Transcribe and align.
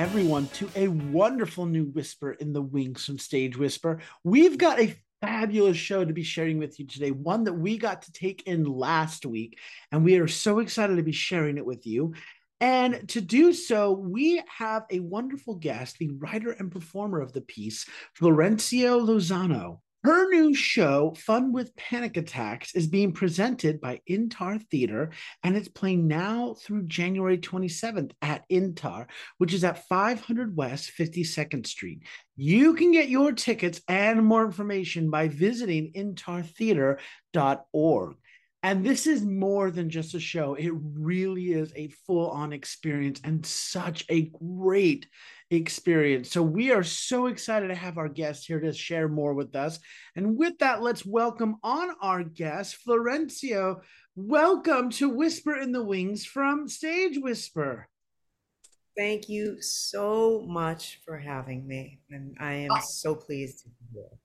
Everyone, 0.00 0.46
to 0.54 0.70
a 0.76 0.88
wonderful 0.88 1.66
new 1.66 1.84
Whisper 1.84 2.32
in 2.32 2.54
the 2.54 2.62
Wings 2.62 3.04
from 3.04 3.18
Stage 3.18 3.58
Whisper. 3.58 4.00
We've 4.24 4.56
got 4.56 4.80
a 4.80 4.96
fabulous 5.20 5.76
show 5.76 6.06
to 6.06 6.14
be 6.14 6.22
sharing 6.22 6.56
with 6.56 6.80
you 6.80 6.86
today, 6.86 7.10
one 7.10 7.44
that 7.44 7.52
we 7.52 7.76
got 7.76 8.00
to 8.00 8.12
take 8.12 8.44
in 8.46 8.64
last 8.64 9.26
week, 9.26 9.58
and 9.92 10.02
we 10.02 10.16
are 10.16 10.26
so 10.26 10.60
excited 10.60 10.96
to 10.96 11.02
be 11.02 11.12
sharing 11.12 11.58
it 11.58 11.66
with 11.66 11.86
you. 11.86 12.14
And 12.62 13.10
to 13.10 13.20
do 13.20 13.52
so, 13.52 13.92
we 13.92 14.42
have 14.48 14.86
a 14.90 15.00
wonderful 15.00 15.56
guest, 15.56 15.98
the 15.98 16.08
writer 16.16 16.52
and 16.52 16.72
performer 16.72 17.20
of 17.20 17.34
the 17.34 17.42
piece, 17.42 17.84
Florencia 18.18 18.98
Lozano. 18.98 19.80
Her 20.02 20.30
new 20.30 20.54
show, 20.54 21.12
Fun 21.14 21.52
with 21.52 21.76
Panic 21.76 22.16
Attacks, 22.16 22.74
is 22.74 22.86
being 22.86 23.12
presented 23.12 23.82
by 23.82 24.00
Intar 24.08 24.58
Theater 24.70 25.10
and 25.42 25.54
it's 25.54 25.68
playing 25.68 26.08
now 26.08 26.54
through 26.54 26.84
January 26.84 27.36
27th 27.36 28.12
at 28.22 28.46
Intar, 28.50 29.08
which 29.36 29.52
is 29.52 29.62
at 29.62 29.86
500 29.88 30.56
West 30.56 30.92
52nd 30.98 31.66
Street. 31.66 32.04
You 32.34 32.72
can 32.72 32.92
get 32.92 33.10
your 33.10 33.32
tickets 33.32 33.82
and 33.88 34.24
more 34.24 34.46
information 34.46 35.10
by 35.10 35.28
visiting 35.28 35.92
intartheatre.org. 35.92 38.16
And 38.62 38.84
this 38.84 39.06
is 39.06 39.24
more 39.24 39.70
than 39.70 39.88
just 39.90 40.14
a 40.14 40.20
show. 40.20 40.54
It 40.54 40.72
really 40.74 41.52
is 41.52 41.74
a 41.76 41.92
full 42.06 42.30
on 42.30 42.54
experience 42.54 43.20
and 43.22 43.44
such 43.44 44.06
a 44.08 44.22
great 44.22 45.06
experience. 45.50 46.30
So 46.30 46.42
we 46.42 46.70
are 46.70 46.84
so 46.84 47.26
excited 47.26 47.68
to 47.68 47.74
have 47.74 47.98
our 47.98 48.08
guest 48.08 48.46
here 48.46 48.60
to 48.60 48.72
share 48.72 49.08
more 49.08 49.34
with 49.34 49.56
us. 49.56 49.80
And 50.14 50.38
with 50.38 50.58
that, 50.58 50.80
let's 50.80 51.04
welcome 51.04 51.56
on 51.62 51.90
our 52.00 52.22
guest, 52.22 52.78
Florencia. 52.86 53.80
Welcome 54.14 54.90
to 54.90 55.08
Whisper 55.08 55.56
in 55.56 55.72
the 55.72 55.82
Wings 55.82 56.24
from 56.24 56.68
Stage 56.68 57.18
Whisper. 57.18 57.88
Thank 58.96 59.28
you 59.28 59.60
so 59.60 60.44
much 60.48 61.00
for 61.04 61.18
having 61.18 61.66
me. 61.66 62.00
And 62.10 62.36
I 62.38 62.52
am 62.52 62.72
oh. 62.72 62.80
so 62.80 63.14
pleased 63.14 63.64
to 63.64 63.68
be 63.70 64.00
here. 64.00 64.18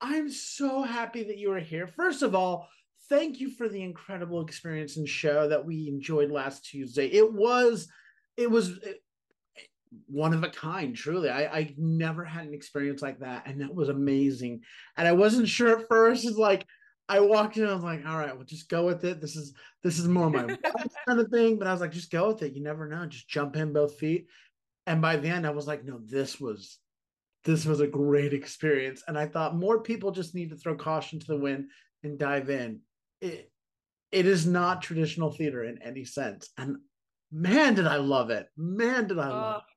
I'm 0.00 0.30
so 0.30 0.82
happy 0.82 1.22
that 1.24 1.38
you 1.38 1.52
are 1.52 1.60
here. 1.60 1.86
First 1.86 2.22
of 2.22 2.34
all, 2.34 2.68
thank 3.08 3.38
you 3.38 3.50
for 3.50 3.68
the 3.68 3.82
incredible 3.82 4.40
experience 4.40 4.96
and 4.96 5.08
show 5.08 5.48
that 5.48 5.64
we 5.64 5.88
enjoyed 5.88 6.30
last 6.30 6.64
Tuesday. 6.64 7.06
It 7.06 7.32
was 7.32 7.88
it 8.36 8.50
was 8.50 8.78
one 10.06 10.32
of 10.32 10.44
a 10.44 10.48
kind 10.48 10.94
truly. 10.94 11.28
I, 11.28 11.44
I 11.46 11.74
never 11.76 12.24
had 12.24 12.46
an 12.46 12.54
experience 12.54 13.02
like 13.02 13.20
that 13.20 13.46
and 13.46 13.60
that 13.60 13.74
was 13.74 13.88
amazing. 13.88 14.62
And 14.96 15.08
i 15.08 15.12
wasn't 15.12 15.48
sure 15.48 15.78
at 15.78 15.88
first 15.88 16.24
it's 16.24 16.36
like 16.36 16.66
i 17.08 17.18
walked 17.18 17.56
in 17.56 17.66
i 17.66 17.74
was 17.74 17.82
like 17.82 18.06
all 18.06 18.18
right 18.18 18.34
well 18.34 18.44
just 18.44 18.68
go 18.68 18.86
with 18.86 19.04
it. 19.04 19.20
This 19.20 19.36
is 19.36 19.54
this 19.82 19.98
is 19.98 20.06
more 20.06 20.30
my 20.30 20.42
kind 21.08 21.20
of 21.20 21.28
thing 21.30 21.58
but 21.58 21.66
i 21.66 21.72
was 21.72 21.80
like 21.80 21.92
just 21.92 22.10
go 22.10 22.28
with 22.28 22.42
it. 22.42 22.54
You 22.54 22.62
never 22.62 22.88
know. 22.88 23.06
Just 23.06 23.28
jump 23.28 23.56
in 23.56 23.72
both 23.72 23.98
feet. 23.98 24.26
And 24.86 25.02
by 25.02 25.16
the 25.16 25.28
end 25.28 25.46
i 25.46 25.50
was 25.50 25.66
like 25.66 25.84
no 25.84 26.00
this 26.04 26.40
was 26.40 26.78
this 27.44 27.64
was 27.64 27.80
a 27.80 27.86
great 27.86 28.32
experience. 28.32 29.02
And 29.08 29.18
i 29.18 29.26
thought 29.26 29.56
more 29.56 29.82
people 29.82 30.12
just 30.12 30.34
need 30.34 30.50
to 30.50 30.56
throw 30.56 30.76
caution 30.76 31.18
to 31.18 31.26
the 31.26 31.38
wind 31.38 31.66
and 32.04 32.18
dive 32.18 32.48
in. 32.48 32.80
It 33.20 33.50
it 34.12 34.26
is 34.26 34.46
not 34.46 34.82
traditional 34.82 35.30
theater 35.30 35.64
in 35.64 35.82
any 35.82 36.04
sense. 36.04 36.50
And 36.56 36.76
man 37.32 37.74
did 37.74 37.88
i 37.88 37.96
love 37.96 38.30
it. 38.30 38.46
Man 38.56 39.08
did 39.08 39.18
i 39.18 39.28
love 39.28 39.62
it 39.68 39.74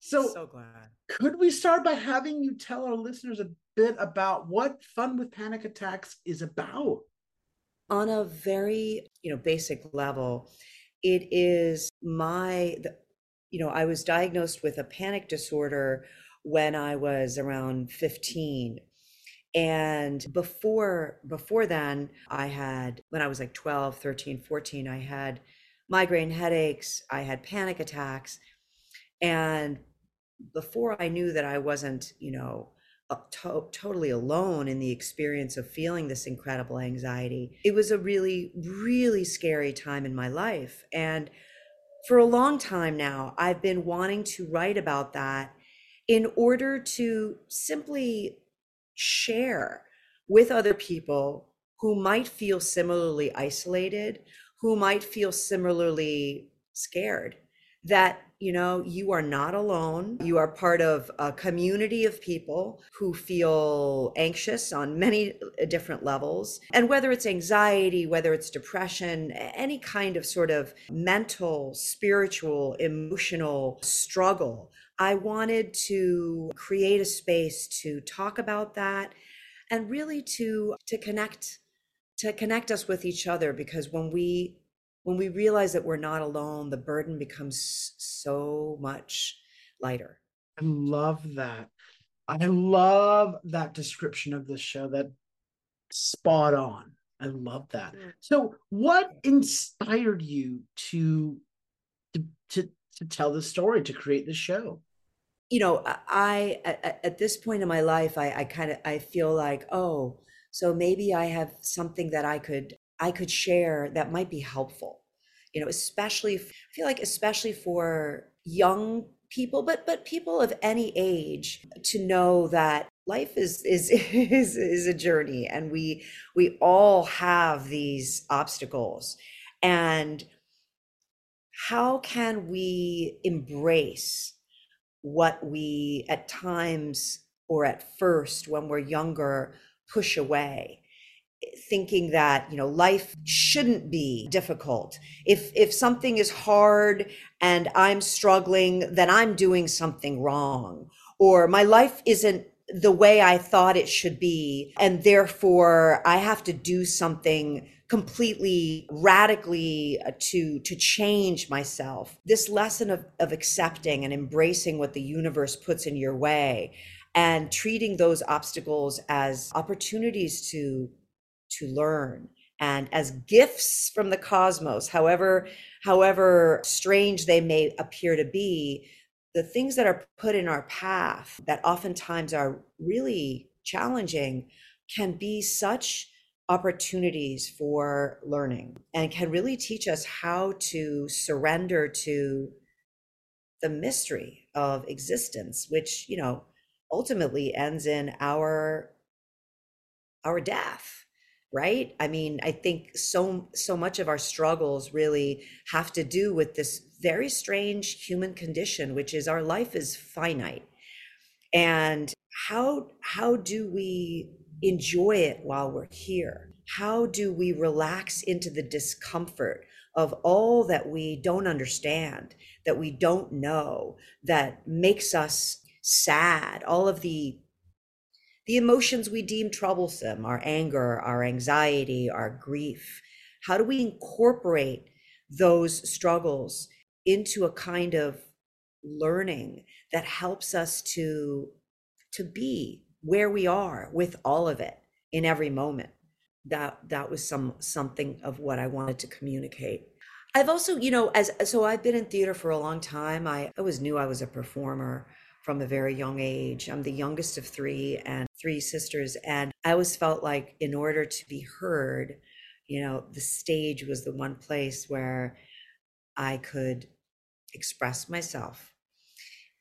so, 0.00 0.28
so 0.28 0.46
glad. 0.46 0.88
Could 1.08 1.38
we 1.38 1.50
start 1.50 1.84
by 1.84 1.92
having 1.92 2.42
you 2.42 2.56
tell 2.56 2.84
our 2.84 2.96
listeners 2.96 3.40
a 3.40 3.50
bit 3.76 3.96
about 3.98 4.48
what 4.48 4.82
Fun 4.82 5.16
with 5.16 5.32
Panic 5.32 5.64
Attacks 5.64 6.16
is 6.24 6.42
about? 6.42 7.00
On 7.88 8.08
a 8.08 8.24
very, 8.24 9.06
you 9.22 9.30
know, 9.30 9.36
basic 9.36 9.82
level, 9.92 10.50
it 11.02 11.28
is 11.30 11.90
my 12.02 12.76
you 13.50 13.58
know, 13.58 13.68
I 13.68 13.84
was 13.84 14.04
diagnosed 14.04 14.62
with 14.62 14.78
a 14.78 14.84
panic 14.84 15.28
disorder 15.28 16.04
when 16.42 16.74
I 16.74 16.96
was 16.96 17.36
around 17.36 17.90
15 17.90 18.78
and 19.54 20.24
before 20.32 21.18
before 21.26 21.66
then 21.66 22.08
i 22.28 22.46
had 22.46 23.02
when 23.10 23.20
i 23.20 23.26
was 23.26 23.40
like 23.40 23.52
12 23.52 23.96
13 23.96 24.40
14 24.42 24.86
i 24.86 24.98
had 24.98 25.40
migraine 25.88 26.30
headaches 26.30 27.02
i 27.10 27.22
had 27.22 27.42
panic 27.42 27.80
attacks 27.80 28.38
and 29.20 29.80
before 30.52 31.00
I 31.00 31.08
knew 31.08 31.32
that 31.32 31.44
I 31.44 31.58
wasn't, 31.58 32.12
you 32.18 32.32
know, 32.32 32.70
to- 33.30 33.68
totally 33.72 34.10
alone 34.10 34.68
in 34.68 34.78
the 34.78 34.90
experience 34.90 35.56
of 35.56 35.68
feeling 35.68 36.08
this 36.08 36.26
incredible 36.26 36.78
anxiety, 36.78 37.58
it 37.64 37.74
was 37.74 37.90
a 37.90 37.98
really, 37.98 38.52
really 38.54 39.24
scary 39.24 39.72
time 39.72 40.06
in 40.06 40.14
my 40.14 40.28
life. 40.28 40.84
And 40.92 41.30
for 42.06 42.18
a 42.18 42.24
long 42.24 42.58
time 42.58 42.96
now, 42.96 43.34
I've 43.36 43.60
been 43.60 43.84
wanting 43.84 44.24
to 44.24 44.48
write 44.50 44.78
about 44.78 45.12
that 45.14 45.54
in 46.06 46.32
order 46.36 46.78
to 46.78 47.36
simply 47.48 48.38
share 48.94 49.82
with 50.28 50.50
other 50.50 50.74
people 50.74 51.48
who 51.80 51.94
might 51.94 52.28
feel 52.28 52.60
similarly 52.60 53.34
isolated, 53.34 54.20
who 54.60 54.76
might 54.76 55.02
feel 55.02 55.32
similarly 55.32 56.48
scared 56.72 57.36
that 57.84 58.22
you 58.38 58.52
know 58.52 58.82
you 58.84 59.12
are 59.12 59.22
not 59.22 59.54
alone. 59.54 60.18
You 60.22 60.38
are 60.38 60.48
part 60.48 60.80
of 60.80 61.10
a 61.18 61.32
community 61.32 62.04
of 62.04 62.20
people 62.20 62.80
who 62.98 63.14
feel 63.14 64.12
anxious 64.16 64.72
on 64.72 64.98
many 64.98 65.34
uh, 65.60 65.64
different 65.66 66.04
levels. 66.04 66.60
And 66.72 66.88
whether 66.88 67.10
it's 67.12 67.26
anxiety 67.26 68.06
whether 68.06 68.34
it's 68.34 68.50
depression 68.50 69.32
any 69.32 69.78
kind 69.78 70.16
of 70.16 70.26
sort 70.26 70.50
of 70.50 70.74
mental 70.90 71.74
spiritual 71.74 72.74
emotional 72.74 73.78
struggle 73.82 74.70
i 74.98 75.14
wanted 75.14 75.72
to 75.72 76.50
create 76.54 77.00
a 77.00 77.04
space 77.04 77.66
to 77.66 78.00
talk 78.00 78.38
about 78.38 78.74
that 78.74 79.14
and 79.70 79.90
really 79.90 80.22
to 80.22 80.74
to 80.86 80.98
connect 80.98 81.60
to 82.18 82.32
connect 82.32 82.70
us 82.70 82.86
with 82.86 83.04
each 83.04 83.26
other 83.26 83.52
because 83.52 83.90
when 83.90 84.10
we 84.10 84.59
when 85.02 85.16
we 85.16 85.28
realize 85.28 85.72
that 85.72 85.84
we're 85.84 85.96
not 85.96 86.22
alone, 86.22 86.70
the 86.70 86.76
burden 86.76 87.18
becomes 87.18 87.94
so 87.96 88.78
much 88.80 89.38
lighter. 89.80 90.20
I 90.58 90.64
love 90.64 91.34
that. 91.34 91.68
I 92.28 92.46
love 92.46 93.36
that 93.44 93.74
description 93.74 94.34
of 94.34 94.46
this 94.46 94.60
show. 94.60 94.88
That 94.88 95.10
spot 95.90 96.54
on. 96.54 96.92
I 97.20 97.26
love 97.26 97.68
that. 97.70 97.94
So, 98.20 98.54
what 98.70 99.18
inspired 99.24 100.22
you 100.22 100.60
to 100.90 101.38
to 102.14 102.24
to, 102.50 102.68
to 102.96 103.04
tell 103.06 103.32
the 103.32 103.42
story, 103.42 103.82
to 103.82 103.92
create 103.92 104.26
the 104.26 104.34
show? 104.34 104.80
You 105.50 105.60
know, 105.60 105.82
I 105.86 106.60
at, 106.64 107.00
at 107.02 107.18
this 107.18 107.36
point 107.36 107.62
in 107.62 107.68
my 107.68 107.80
life, 107.80 108.16
I, 108.16 108.32
I 108.32 108.44
kind 108.44 108.70
of 108.70 108.78
I 108.84 108.98
feel 108.98 109.34
like, 109.34 109.66
oh, 109.72 110.20
so 110.50 110.74
maybe 110.74 111.14
I 111.14 111.26
have 111.26 111.52
something 111.60 112.10
that 112.10 112.24
I 112.24 112.38
could 112.38 112.74
I 113.00 113.10
could 113.10 113.30
share 113.30 113.90
that 113.94 114.12
might 114.12 114.30
be 114.30 114.40
helpful. 114.40 115.00
You 115.54 115.62
know, 115.62 115.68
especially 115.68 116.36
I 116.36 116.72
feel 116.74 116.86
like 116.86 117.00
especially 117.00 117.52
for 117.52 118.30
young 118.44 119.06
people, 119.30 119.62
but 119.62 119.86
but 119.86 120.04
people 120.04 120.40
of 120.40 120.52
any 120.62 120.92
age 120.96 121.66
to 121.84 122.04
know 122.04 122.48
that 122.48 122.88
life 123.06 123.36
is 123.36 123.62
is 123.64 123.90
is 124.12 124.56
is 124.56 124.86
a 124.86 124.94
journey 124.94 125.46
and 125.46 125.70
we 125.70 126.04
we 126.36 126.56
all 126.60 127.04
have 127.04 127.68
these 127.68 128.24
obstacles 128.30 129.16
and 129.62 130.24
how 131.68 131.98
can 131.98 132.48
we 132.48 133.18
embrace 133.24 134.34
what 135.02 135.44
we 135.44 136.06
at 136.08 136.28
times 136.28 137.20
or 137.48 137.64
at 137.64 137.98
first 137.98 138.48
when 138.48 138.68
we're 138.68 138.78
younger 138.78 139.54
push 139.92 140.16
away 140.16 140.79
thinking 141.68 142.10
that 142.10 142.50
you 142.50 142.56
know 142.56 142.66
life 142.66 143.16
shouldn't 143.24 143.90
be 143.90 144.28
difficult. 144.30 144.98
If 145.26 145.52
if 145.54 145.72
something 145.72 146.18
is 146.18 146.30
hard 146.30 147.10
and 147.40 147.68
i'm 147.74 148.00
struggling 148.00 148.94
then 148.94 149.10
i'm 149.10 149.34
doing 149.34 149.68
something 149.68 150.20
wrong. 150.20 150.90
Or 151.18 151.48
my 151.48 151.62
life 151.62 152.02
isn't 152.06 152.46
the 152.68 152.92
way 152.92 153.20
i 153.20 153.36
thought 153.36 153.76
it 153.76 153.88
should 153.88 154.20
be 154.20 154.72
and 154.78 155.02
therefore 155.02 156.02
i 156.06 156.18
have 156.18 156.44
to 156.44 156.52
do 156.52 156.84
something 156.84 157.68
completely 157.90 158.86
radically 158.88 160.00
uh, 160.06 160.12
to 160.20 160.60
to 160.60 160.76
change 160.76 161.50
myself. 161.50 162.16
This 162.24 162.48
lesson 162.48 162.88
of, 162.90 163.04
of 163.18 163.32
accepting 163.32 164.04
and 164.04 164.14
embracing 164.14 164.78
what 164.78 164.92
the 164.92 165.02
universe 165.02 165.56
puts 165.56 165.86
in 165.86 165.96
your 165.96 166.16
way 166.16 166.72
and 167.14 167.50
treating 167.50 167.96
those 167.96 168.22
obstacles 168.28 169.00
as 169.08 169.50
opportunities 169.54 170.48
to 170.50 170.88
to 171.58 171.66
learn. 171.66 172.28
And 172.58 172.88
as 172.92 173.12
gifts 173.26 173.90
from 173.94 174.10
the 174.10 174.18
cosmos 174.18 174.88
however 174.88 175.48
however 175.82 176.60
strange 176.62 177.26
they 177.26 177.40
may 177.40 177.74
appear 177.78 178.16
to 178.16 178.24
be 178.24 178.86
the 179.34 179.42
things 179.42 179.76
that 179.76 179.86
are 179.86 180.04
put 180.18 180.34
in 180.34 180.48
our 180.48 180.62
path 180.62 181.40
that 181.46 181.64
oftentimes 181.64 182.34
are 182.34 182.62
really 182.78 183.48
challenging 183.64 184.50
can 184.94 185.12
be 185.12 185.40
such 185.40 186.10
opportunities 186.48 187.48
for 187.48 188.18
learning 188.24 188.76
and 188.92 189.12
can 189.12 189.30
really 189.30 189.56
teach 189.56 189.86
us 189.86 190.04
how 190.04 190.52
to 190.58 191.08
surrender 191.08 191.86
to 191.86 192.50
the 193.62 193.68
mystery 193.68 194.48
of 194.54 194.84
existence, 194.88 195.68
which, 195.70 196.06
you 196.08 196.16
know, 196.16 196.42
ultimately 196.92 197.54
ends 197.54 197.86
in 197.86 198.12
our 198.18 198.90
our 200.24 200.40
death 200.40 201.06
right? 201.52 201.94
I 201.98 202.08
mean 202.08 202.40
i 202.42 202.52
think 202.52 202.96
so 202.96 203.48
so 203.54 203.76
much 203.76 203.98
of 203.98 204.08
our 204.08 204.18
struggles 204.18 204.92
really 204.92 205.42
have 205.72 205.92
to 205.94 206.04
do 206.04 206.34
with 206.34 206.54
this 206.54 206.82
very 207.00 207.28
strange 207.28 208.04
human 208.04 208.34
condition 208.34 208.94
which 208.94 209.14
is 209.14 209.26
our 209.26 209.42
life 209.42 209.74
is 209.74 209.96
finite. 209.96 210.64
And 211.52 212.12
how 212.48 212.88
how 213.00 213.36
do 213.36 213.70
we 213.70 214.30
enjoy 214.62 215.16
it 215.16 215.40
while 215.42 215.70
we're 215.70 215.88
here? 215.90 216.52
How 216.76 217.06
do 217.06 217.32
we 217.32 217.52
relax 217.52 218.22
into 218.22 218.50
the 218.50 218.62
discomfort 218.62 219.66
of 219.96 220.12
all 220.22 220.64
that 220.64 220.88
we 220.88 221.20
don't 221.20 221.48
understand 221.48 222.36
that 222.64 222.78
we 222.78 222.92
don't 222.92 223.32
know 223.32 223.96
that 224.22 224.66
makes 224.66 225.14
us 225.14 225.58
sad? 225.82 226.62
All 226.64 226.86
of 226.86 227.00
the 227.00 227.38
the 228.50 228.56
emotions 228.56 229.08
we 229.08 229.22
deem 229.22 229.48
troublesome 229.48 230.26
our 230.26 230.42
anger 230.44 231.00
our 231.02 231.22
anxiety 231.22 232.10
our 232.10 232.30
grief 232.30 233.00
how 233.46 233.56
do 233.56 233.62
we 233.62 233.80
incorporate 233.80 234.86
those 235.30 235.88
struggles 235.88 236.66
into 237.06 237.44
a 237.44 237.52
kind 237.52 237.94
of 237.94 238.18
learning 238.82 239.64
that 239.92 240.04
helps 240.04 240.52
us 240.52 240.82
to 240.82 241.48
to 242.12 242.24
be 242.24 242.82
where 243.02 243.30
we 243.30 243.46
are 243.46 243.88
with 243.92 244.16
all 244.24 244.48
of 244.48 244.58
it 244.58 244.76
in 245.12 245.24
every 245.24 245.50
moment? 245.50 245.90
That 246.46 246.78
that 246.88 247.08
was 247.08 247.28
some 247.28 247.54
something 247.60 248.20
of 248.24 248.40
what 248.40 248.58
i 248.58 248.66
wanted 248.66 248.98
to 249.00 249.06
communicate. 249.06 249.88
I've 250.34 250.48
also 250.48 250.76
you 250.76 250.90
know 250.90 251.08
as 251.08 251.30
so 251.44 251.64
i've 251.64 251.82
been 251.82 251.94
in 251.94 252.06
theater 252.06 252.34
for 252.34 252.50
a 252.50 252.58
long 252.58 252.80
time. 252.80 253.28
I 253.28 253.52
always 253.56 253.80
knew 253.80 253.96
i 253.96 254.06
was 254.06 254.22
a 254.22 254.26
performer 254.26 255.06
from 255.42 255.60
a 255.60 255.66
very 255.66 255.94
young 255.94 256.18
age. 256.18 256.68
I'm 256.68 256.82
the 256.82 256.92
youngest 256.92 257.38
of 257.38 257.46
three 257.46 257.98
and 258.04 258.26
three 258.40 258.60
sisters 258.60 259.16
and 259.26 259.52
i 259.64 259.72
always 259.72 259.96
felt 259.96 260.22
like 260.22 260.56
in 260.60 260.74
order 260.74 261.04
to 261.04 261.28
be 261.28 261.46
heard 261.60 262.16
you 262.66 262.80
know 262.80 263.04
the 263.12 263.20
stage 263.20 263.84
was 263.84 264.04
the 264.04 264.12
one 264.12 264.36
place 264.36 264.86
where 264.88 265.36
i 266.16 266.36
could 266.36 266.86
express 267.54 268.08
myself 268.08 268.72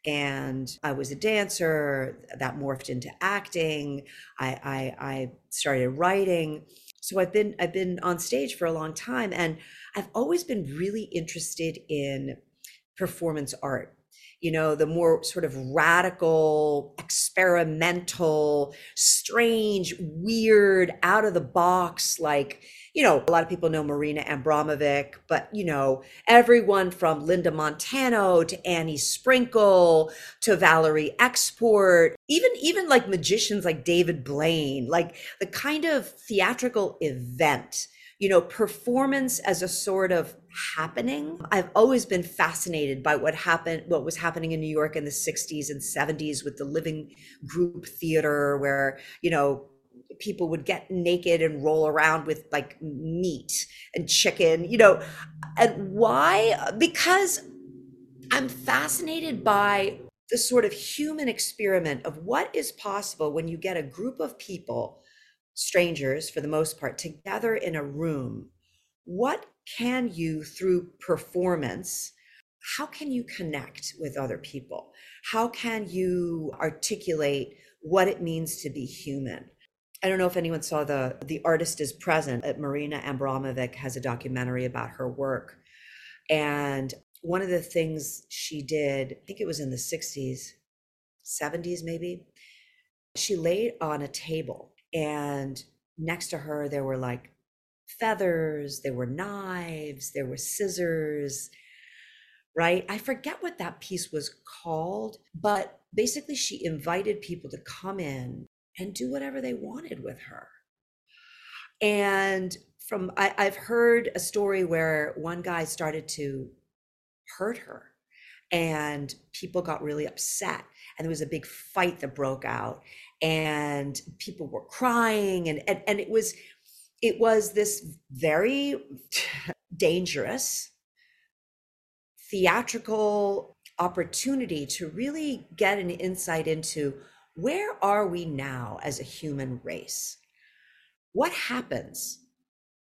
and 0.06 0.70
I 0.82 0.94
was 0.94 1.12
a 1.12 1.16
dancer 1.16 2.26
that 2.38 2.58
morphed 2.58 2.90
into 2.90 3.10
acting. 3.22 4.04
I, 4.40 4.48
I, 4.64 4.96
I 5.00 5.32
started 5.50 5.90
writing. 5.90 6.64
So 7.02 7.20
I've 7.20 7.34
been 7.34 7.56
I've 7.60 7.74
been 7.74 8.00
on 8.02 8.20
stage 8.20 8.56
for 8.56 8.66
a 8.66 8.72
long 8.72 8.94
time, 8.94 9.32
and 9.34 9.58
I've 9.96 10.10
always 10.14 10.44
been 10.44 10.64
really 10.78 11.04
interested 11.04 11.78
in 11.90 12.38
performance 12.98 13.54
art 13.62 13.96
you 14.42 14.52
know, 14.52 14.76
the 14.76 14.86
more 14.86 15.24
sort 15.24 15.44
of 15.44 15.56
radical, 15.58 16.96
experimental, 16.98 18.74
strange, 18.96 19.94
weird, 20.00 20.94
out 21.04 21.26
of 21.26 21.34
the 21.34 21.42
box, 21.42 22.20
like, 22.20 22.64
you 22.94 23.04
know, 23.04 23.24
a 23.28 23.32
lot 23.32 23.44
of 23.44 23.50
people 23.50 23.70
know 23.70 23.84
Marina 23.84 24.22
Abramovic, 24.22 25.16
but, 25.28 25.50
you 25.54 25.66
know, 25.66 26.04
everyone 26.28 26.90
from 26.90 27.26
Linda 27.26 27.52
Montano 27.52 28.44
to 28.44 28.68
Annie 28.68 28.98
Sprinkle 28.98 30.12
to 30.42 30.56
Valerie 30.56 31.16
Export, 31.20 32.16
even, 32.28 32.52
even 32.62 32.88
like 32.88 33.10
magicians 33.10 33.66
like 33.66 33.84
David 33.84 34.24
Blaine, 34.24 34.88
like 34.88 35.16
the 35.40 35.48
kind 35.48 35.86
of 35.86 36.08
theatrical 36.08 36.98
event 37.02 37.88
you 38.20 38.28
know, 38.28 38.42
performance 38.42 39.40
as 39.40 39.62
a 39.62 39.68
sort 39.68 40.12
of 40.12 40.36
happening. 40.76 41.40
I've 41.52 41.70
always 41.74 42.06
been 42.06 42.24
fascinated 42.24 43.02
by 43.02 43.16
what 43.16 43.34
happened, 43.34 43.84
what 43.88 44.04
was 44.04 44.18
happening 44.18 44.52
in 44.52 44.60
New 44.60 44.68
York 44.68 44.98
in 44.98 45.06
the 45.06 45.12
60s 45.12 45.70
and 45.70 45.82
70s 45.82 46.44
with 46.44 46.58
the 46.58 46.66
living 46.66 47.16
group 47.48 47.88
theater, 47.88 48.58
where, 48.58 49.00
you 49.22 49.32
know, 49.32 49.70
people 50.20 50.50
would 50.50 50.66
get 50.66 50.92
naked 50.92 51.42
and 51.42 51.64
roll 51.64 51.88
around 51.88 52.28
with 52.28 52.44
like 52.52 52.82
meat 52.82 53.66
and 53.96 54.10
chicken, 54.10 54.70
you 54.70 54.78
know. 54.78 55.02
And 55.58 55.92
why? 55.94 56.74
Because 56.78 57.42
I'm 58.34 58.50
fascinated 58.50 59.46
by 59.46 60.00
the 60.30 60.38
sort 60.38 60.66
of 60.66 60.74
human 60.74 61.30
experiment 61.30 62.06
of 62.06 62.18
what 62.18 62.54
is 62.54 62.74
possible 62.74 63.32
when 63.32 63.48
you 63.48 63.58
get 63.58 63.78
a 63.78 63.82
group 63.82 64.20
of 64.20 64.38
people 64.38 65.02
strangers 65.60 66.30
for 66.30 66.42
the 66.42 66.48
most 66.48 66.80
part 66.80 66.98
together 66.98 67.56
in 67.56 67.76
a 67.76 67.84
room 67.84 68.50
what 69.06 69.46
can 69.78 70.10
you 70.14 70.44
through 70.44 70.90
performance 71.00 72.12
how 72.78 72.86
can 72.86 73.12
you 73.12 73.24
connect 73.24 73.96
with 74.00 74.18
other 74.18 74.38
people? 74.38 74.92
How 75.32 75.48
can 75.48 75.90
you 75.90 76.52
articulate 76.60 77.58
what 77.82 78.08
it 78.08 78.22
means 78.22 78.62
to 78.62 78.70
be 78.70 78.86
human? 78.86 79.50
I 80.04 80.10
don't 80.10 80.18
know 80.18 80.28
if 80.28 80.38
anyone 80.38 80.62
saw 80.62 80.84
the 80.84 81.18
the 81.26 81.42
artist 81.44 81.82
is 81.82 81.94
present. 81.94 82.46
At 82.46 82.60
marina 82.60 83.00
abramovic 83.00 83.76
has 83.76 83.96
a 83.96 84.02
documentary 84.02 84.66
about 84.66 84.92
her 84.92 85.10
work. 85.10 85.58
And 86.30 86.94
one 87.22 87.42
of 87.42 87.50
the 87.50 87.62
things 87.62 88.26
she 88.30 88.62
did 88.62 89.12
i 89.12 89.26
think 89.28 89.42
it 89.42 89.46
was 89.46 89.60
in 89.60 89.70
the 89.70 89.76
60s 89.76 90.40
70s 91.26 91.80
maybe 91.84 92.24
she 93.18 93.36
laid 93.36 93.74
on 93.82 94.02
a 94.02 94.08
table 94.08 94.72
and 94.94 95.64
next 95.98 96.30
to 96.30 96.38
her 96.38 96.68
there 96.70 96.84
were 96.84 96.98
like 96.98 97.32
feathers 98.00 98.82
there 98.84 98.94
were 98.94 99.06
knives 99.06 100.12
there 100.14 100.26
were 100.26 100.38
scissors 100.38 101.50
right? 102.58 102.84
I 102.90 102.98
forget 102.98 103.42
what 103.42 103.58
that 103.60 103.80
piece 103.80 104.12
was 104.12 104.36
called 104.64 105.18
but 105.34 105.80
basically 105.94 106.36
she 106.36 106.66
invited 106.66 107.22
people 107.22 107.50
to 107.52 107.58
come 107.60 108.00
in 108.00 108.48
and 108.78 108.94
do 108.94 109.12
whatever 109.12 109.42
they 109.42 109.54
wanted 109.54 110.04
with 110.04 110.20
her. 110.22 110.48
And 111.82 112.56
from 112.88 113.12
I, 113.18 113.34
i've 113.38 113.56
heard 113.56 114.10
a 114.16 114.20
story 114.20 114.66
where 114.66 115.14
one 115.18 115.42
guy 115.42 115.64
started 115.64 116.08
to 116.08 116.50
hurt 117.38 117.58
her 117.58 117.84
and 118.52 119.14
people 119.32 119.62
got 119.62 119.84
really 119.84 120.08
upset 120.08 120.66
and 120.98 121.06
there 121.06 121.10
was 121.10 121.22
a 121.22 121.28
big 121.28 121.46
fight 121.46 122.00
that 122.00 122.16
broke 122.16 122.46
out 122.46 122.82
and 123.22 124.02
people 124.18 124.48
were 124.48 124.64
crying 124.66 125.50
and, 125.50 125.62
and 125.68 125.82
and 125.88 126.00
it 126.00 126.10
was 126.10 126.34
it 127.02 127.20
was 127.20 127.54
this 127.54 127.86
very 128.12 128.76
dangerous 129.76 130.72
theatrical 132.30 133.58
opportunity 133.80 134.66
to 134.66 134.90
really 134.90 135.48
get 135.56 135.80
an 135.80 135.90
insight 135.90 136.48
into 136.48 136.94
where 137.36 137.84
are 137.84 138.08
we 138.08 138.26
now 138.26 138.78
as 138.84 139.00
a 139.00 139.04
human 139.04 139.62
race? 139.64 140.18
What 141.14 141.32
happens 141.32 142.20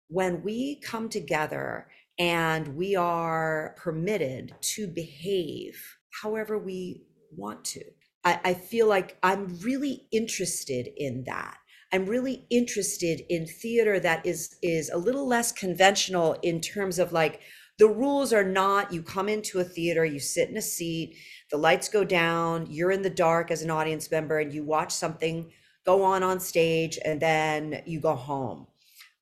when 0.08 0.42
we 0.42 0.80
come 0.80 1.08
together 1.08 1.86
and 2.18 2.76
we 2.76 2.96
are 2.96 3.74
permitted 3.78 4.54
to 4.60 4.88
behave 4.88 5.96
however 6.22 6.58
we 6.58 7.02
want 7.34 7.64
to 7.64 7.84
I, 8.24 8.40
I 8.44 8.54
feel 8.54 8.86
like 8.86 9.18
I'm 9.22 9.58
really 9.60 10.06
interested 10.12 10.88
in 10.96 11.24
that. 11.24 11.58
I'm 11.92 12.06
really 12.06 12.46
interested 12.50 13.22
in 13.28 13.46
theater 13.46 13.98
that 14.00 14.24
is 14.24 14.56
is 14.62 14.90
a 14.90 14.96
little 14.98 15.26
less 15.26 15.50
conventional 15.50 16.34
in 16.42 16.60
terms 16.60 16.98
of 16.98 17.12
like 17.12 17.40
the 17.78 17.88
rules 17.88 18.32
are 18.32 18.44
not 18.44 18.92
you 18.92 19.02
come 19.02 19.28
into 19.28 19.58
a 19.58 19.64
theater, 19.64 20.04
you 20.04 20.20
sit 20.20 20.50
in 20.50 20.56
a 20.56 20.62
seat, 20.62 21.16
the 21.50 21.56
lights 21.56 21.88
go 21.88 22.04
down, 22.04 22.66
you're 22.70 22.90
in 22.92 23.02
the 23.02 23.10
dark 23.10 23.50
as 23.50 23.62
an 23.62 23.70
audience 23.70 24.10
member 24.10 24.38
and 24.38 24.52
you 24.52 24.62
watch 24.62 24.92
something 24.92 25.50
go 25.84 26.02
on 26.04 26.22
on 26.22 26.38
stage 26.38 26.98
and 27.04 27.20
then 27.20 27.82
you 27.86 28.00
go 28.00 28.14
home. 28.14 28.66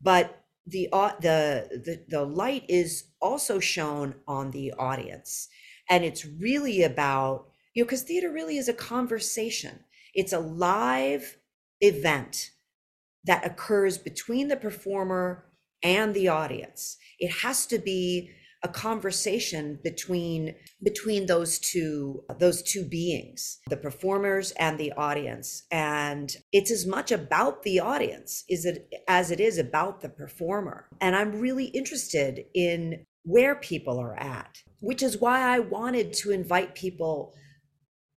But 0.00 0.44
the 0.66 0.88
uh, 0.92 1.12
the 1.20 1.68
the 1.84 2.04
the 2.08 2.24
light 2.24 2.64
is 2.68 3.04
also 3.20 3.58
shown 3.60 4.14
on 4.26 4.50
the 4.50 4.72
audience 4.72 5.48
and 5.88 6.04
it's 6.04 6.26
really 6.26 6.82
about 6.82 7.48
you 7.74 7.82
know, 7.82 7.86
because 7.86 8.02
theater 8.02 8.30
really 8.30 8.58
is 8.58 8.68
a 8.68 8.74
conversation. 8.74 9.80
It's 10.14 10.32
a 10.32 10.40
live 10.40 11.38
event 11.80 12.50
that 13.24 13.46
occurs 13.46 13.98
between 13.98 14.48
the 14.48 14.56
performer 14.56 15.44
and 15.82 16.14
the 16.14 16.28
audience. 16.28 16.96
It 17.18 17.30
has 17.30 17.66
to 17.66 17.78
be 17.78 18.30
a 18.64 18.68
conversation 18.68 19.78
between 19.84 20.54
between 20.82 21.26
those 21.26 21.58
two 21.60 22.24
those 22.40 22.62
two 22.62 22.84
beings 22.84 23.60
the 23.68 23.76
performers 23.76 24.50
and 24.52 24.78
the 24.78 24.92
audience 24.92 25.62
and 25.70 26.36
it's 26.52 26.70
as 26.70 26.84
much 26.84 27.12
about 27.12 27.62
the 27.62 27.78
audience 27.78 28.44
is 28.48 28.64
it 28.64 28.92
as 29.06 29.30
it 29.30 29.38
is 29.38 29.58
about 29.58 30.00
the 30.00 30.08
performer 30.08 30.88
and 31.00 31.14
i'm 31.14 31.38
really 31.38 31.66
interested 31.66 32.44
in 32.52 33.06
where 33.22 33.54
people 33.54 33.98
are 33.98 34.18
at 34.18 34.58
which 34.80 35.04
is 35.04 35.20
why 35.20 35.40
i 35.40 35.60
wanted 35.60 36.12
to 36.12 36.32
invite 36.32 36.74
people 36.74 37.34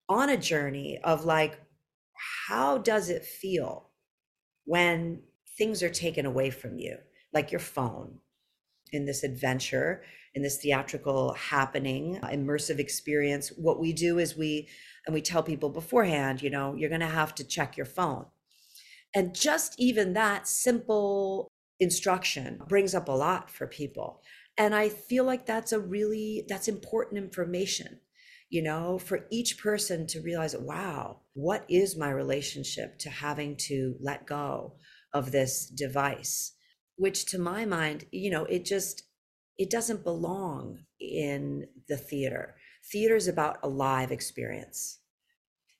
on 0.09 0.29
a 0.29 0.37
journey 0.37 0.99
of 1.03 1.23
like, 1.23 1.59
how 2.47 2.77
does 2.79 3.09
it 3.09 3.23
feel 3.23 3.91
when 4.65 5.21
things 5.57 5.81
are 5.81 5.89
taken 5.89 6.25
away 6.25 6.49
from 6.49 6.77
you, 6.77 6.97
like 7.31 7.51
your 7.51 7.59
phone, 7.59 8.19
in 8.91 9.05
this 9.05 9.23
adventure, 9.23 10.03
in 10.33 10.41
this 10.41 10.57
theatrical 10.57 11.33
happening, 11.33 12.19
uh, 12.23 12.27
immersive 12.27 12.79
experience, 12.79 13.49
what 13.55 13.79
we 13.79 13.93
do 13.93 14.19
is 14.19 14.35
we, 14.35 14.67
and 15.05 15.13
we 15.13 15.21
tell 15.21 15.43
people 15.43 15.69
beforehand, 15.69 16.41
you 16.41 16.49
know, 16.49 16.75
you're 16.75 16.89
going 16.89 17.01
to 17.01 17.07
have 17.07 17.35
to 17.35 17.43
check 17.43 17.77
your 17.77 17.85
phone. 17.85 18.25
And 19.15 19.33
just 19.33 19.75
even 19.77 20.13
that 20.13 20.47
simple 20.47 21.47
instruction 21.79 22.61
brings 22.67 22.93
up 22.93 23.07
a 23.07 23.13
lot 23.13 23.49
for 23.49 23.67
people. 23.67 24.21
And 24.57 24.75
I 24.75 24.89
feel 24.89 25.23
like 25.23 25.45
that's 25.45 25.71
a 25.71 25.79
really, 25.79 26.45
that's 26.47 26.67
important 26.67 27.17
information 27.17 27.99
you 28.49 28.63
know, 28.63 28.97
for 28.97 29.27
each 29.29 29.59
person 29.59 30.07
to 30.07 30.21
realize, 30.21 30.55
wow, 30.57 31.19
what 31.33 31.63
is 31.69 31.95
my 31.95 32.09
relationship 32.09 32.97
to 32.99 33.09
having 33.09 33.55
to 33.55 33.95
let 34.01 34.25
go 34.25 34.73
of 35.13 35.31
this 35.31 35.67
device? 35.67 36.53
Which 36.95 37.25
to 37.27 37.39
my 37.39 37.65
mind, 37.65 38.05
you 38.11 38.31
know, 38.31 38.45
it 38.45 38.65
just, 38.65 39.03
it 39.57 39.69
doesn't 39.69 40.03
belong 40.03 40.79
in 40.99 41.67
the 41.87 41.97
theater. 41.97 42.55
Theater 42.91 43.15
is 43.15 43.27
about 43.27 43.59
a 43.61 43.69
live 43.69 44.11
experience. 44.11 44.99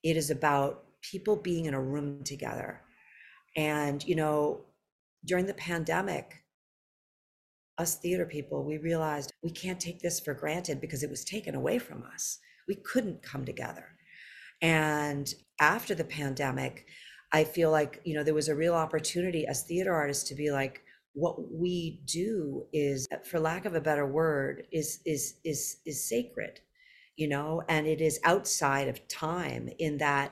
It 0.04 0.16
is 0.16 0.30
about 0.30 0.84
people 1.02 1.36
being 1.36 1.66
in 1.66 1.74
a 1.74 1.82
room 1.82 2.24
together. 2.24 2.82
And, 3.58 4.06
you 4.06 4.16
know, 4.16 4.62
during 5.26 5.48
the 5.48 5.56
pandemic, 5.56 6.44
us 7.80 7.96
theater 7.96 8.26
people, 8.26 8.64
we 8.64 8.78
realized 8.78 9.34
we 9.42 9.50
can't 9.50 9.80
take 9.80 10.02
this 10.02 10.20
for 10.20 10.34
granted 10.34 10.80
because 10.80 11.02
it 11.02 11.10
was 11.10 11.24
taken 11.24 11.56
away 11.56 11.80
from 11.80 12.04
us 12.14 12.40
we 12.70 12.76
couldn't 12.76 13.24
come 13.24 13.44
together. 13.44 13.88
And 14.62 15.34
after 15.60 15.96
the 15.96 16.06
pandemic, 16.06 16.86
I 17.34 17.44
feel 17.44 17.72
like, 17.72 18.00
you 18.06 18.14
know, 18.14 18.24
there 18.24 18.34
was 18.34 18.48
a 18.48 18.56
real 18.56 18.76
opportunity 18.76 19.46
as 19.46 19.64
theater 19.64 19.94
artists 19.94 20.30
to 20.30 20.36
be 20.36 20.52
like, 20.52 20.84
what 21.14 21.52
we 21.52 22.02
do 22.06 22.68
is, 22.72 23.08
for 23.26 23.40
lack 23.40 23.66
of 23.66 23.74
a 23.76 23.82
better 23.82 24.06
word, 24.06 24.68
is 24.72 25.00
is 25.06 25.36
is 25.44 25.78
is 25.86 26.08
sacred, 26.08 26.62
you 27.18 27.28
know, 27.28 27.64
and 27.68 27.88
it 27.88 28.00
is 28.00 28.20
outside 28.24 28.88
of 28.88 29.08
time 29.08 29.70
in 29.80 29.98
that 29.98 30.32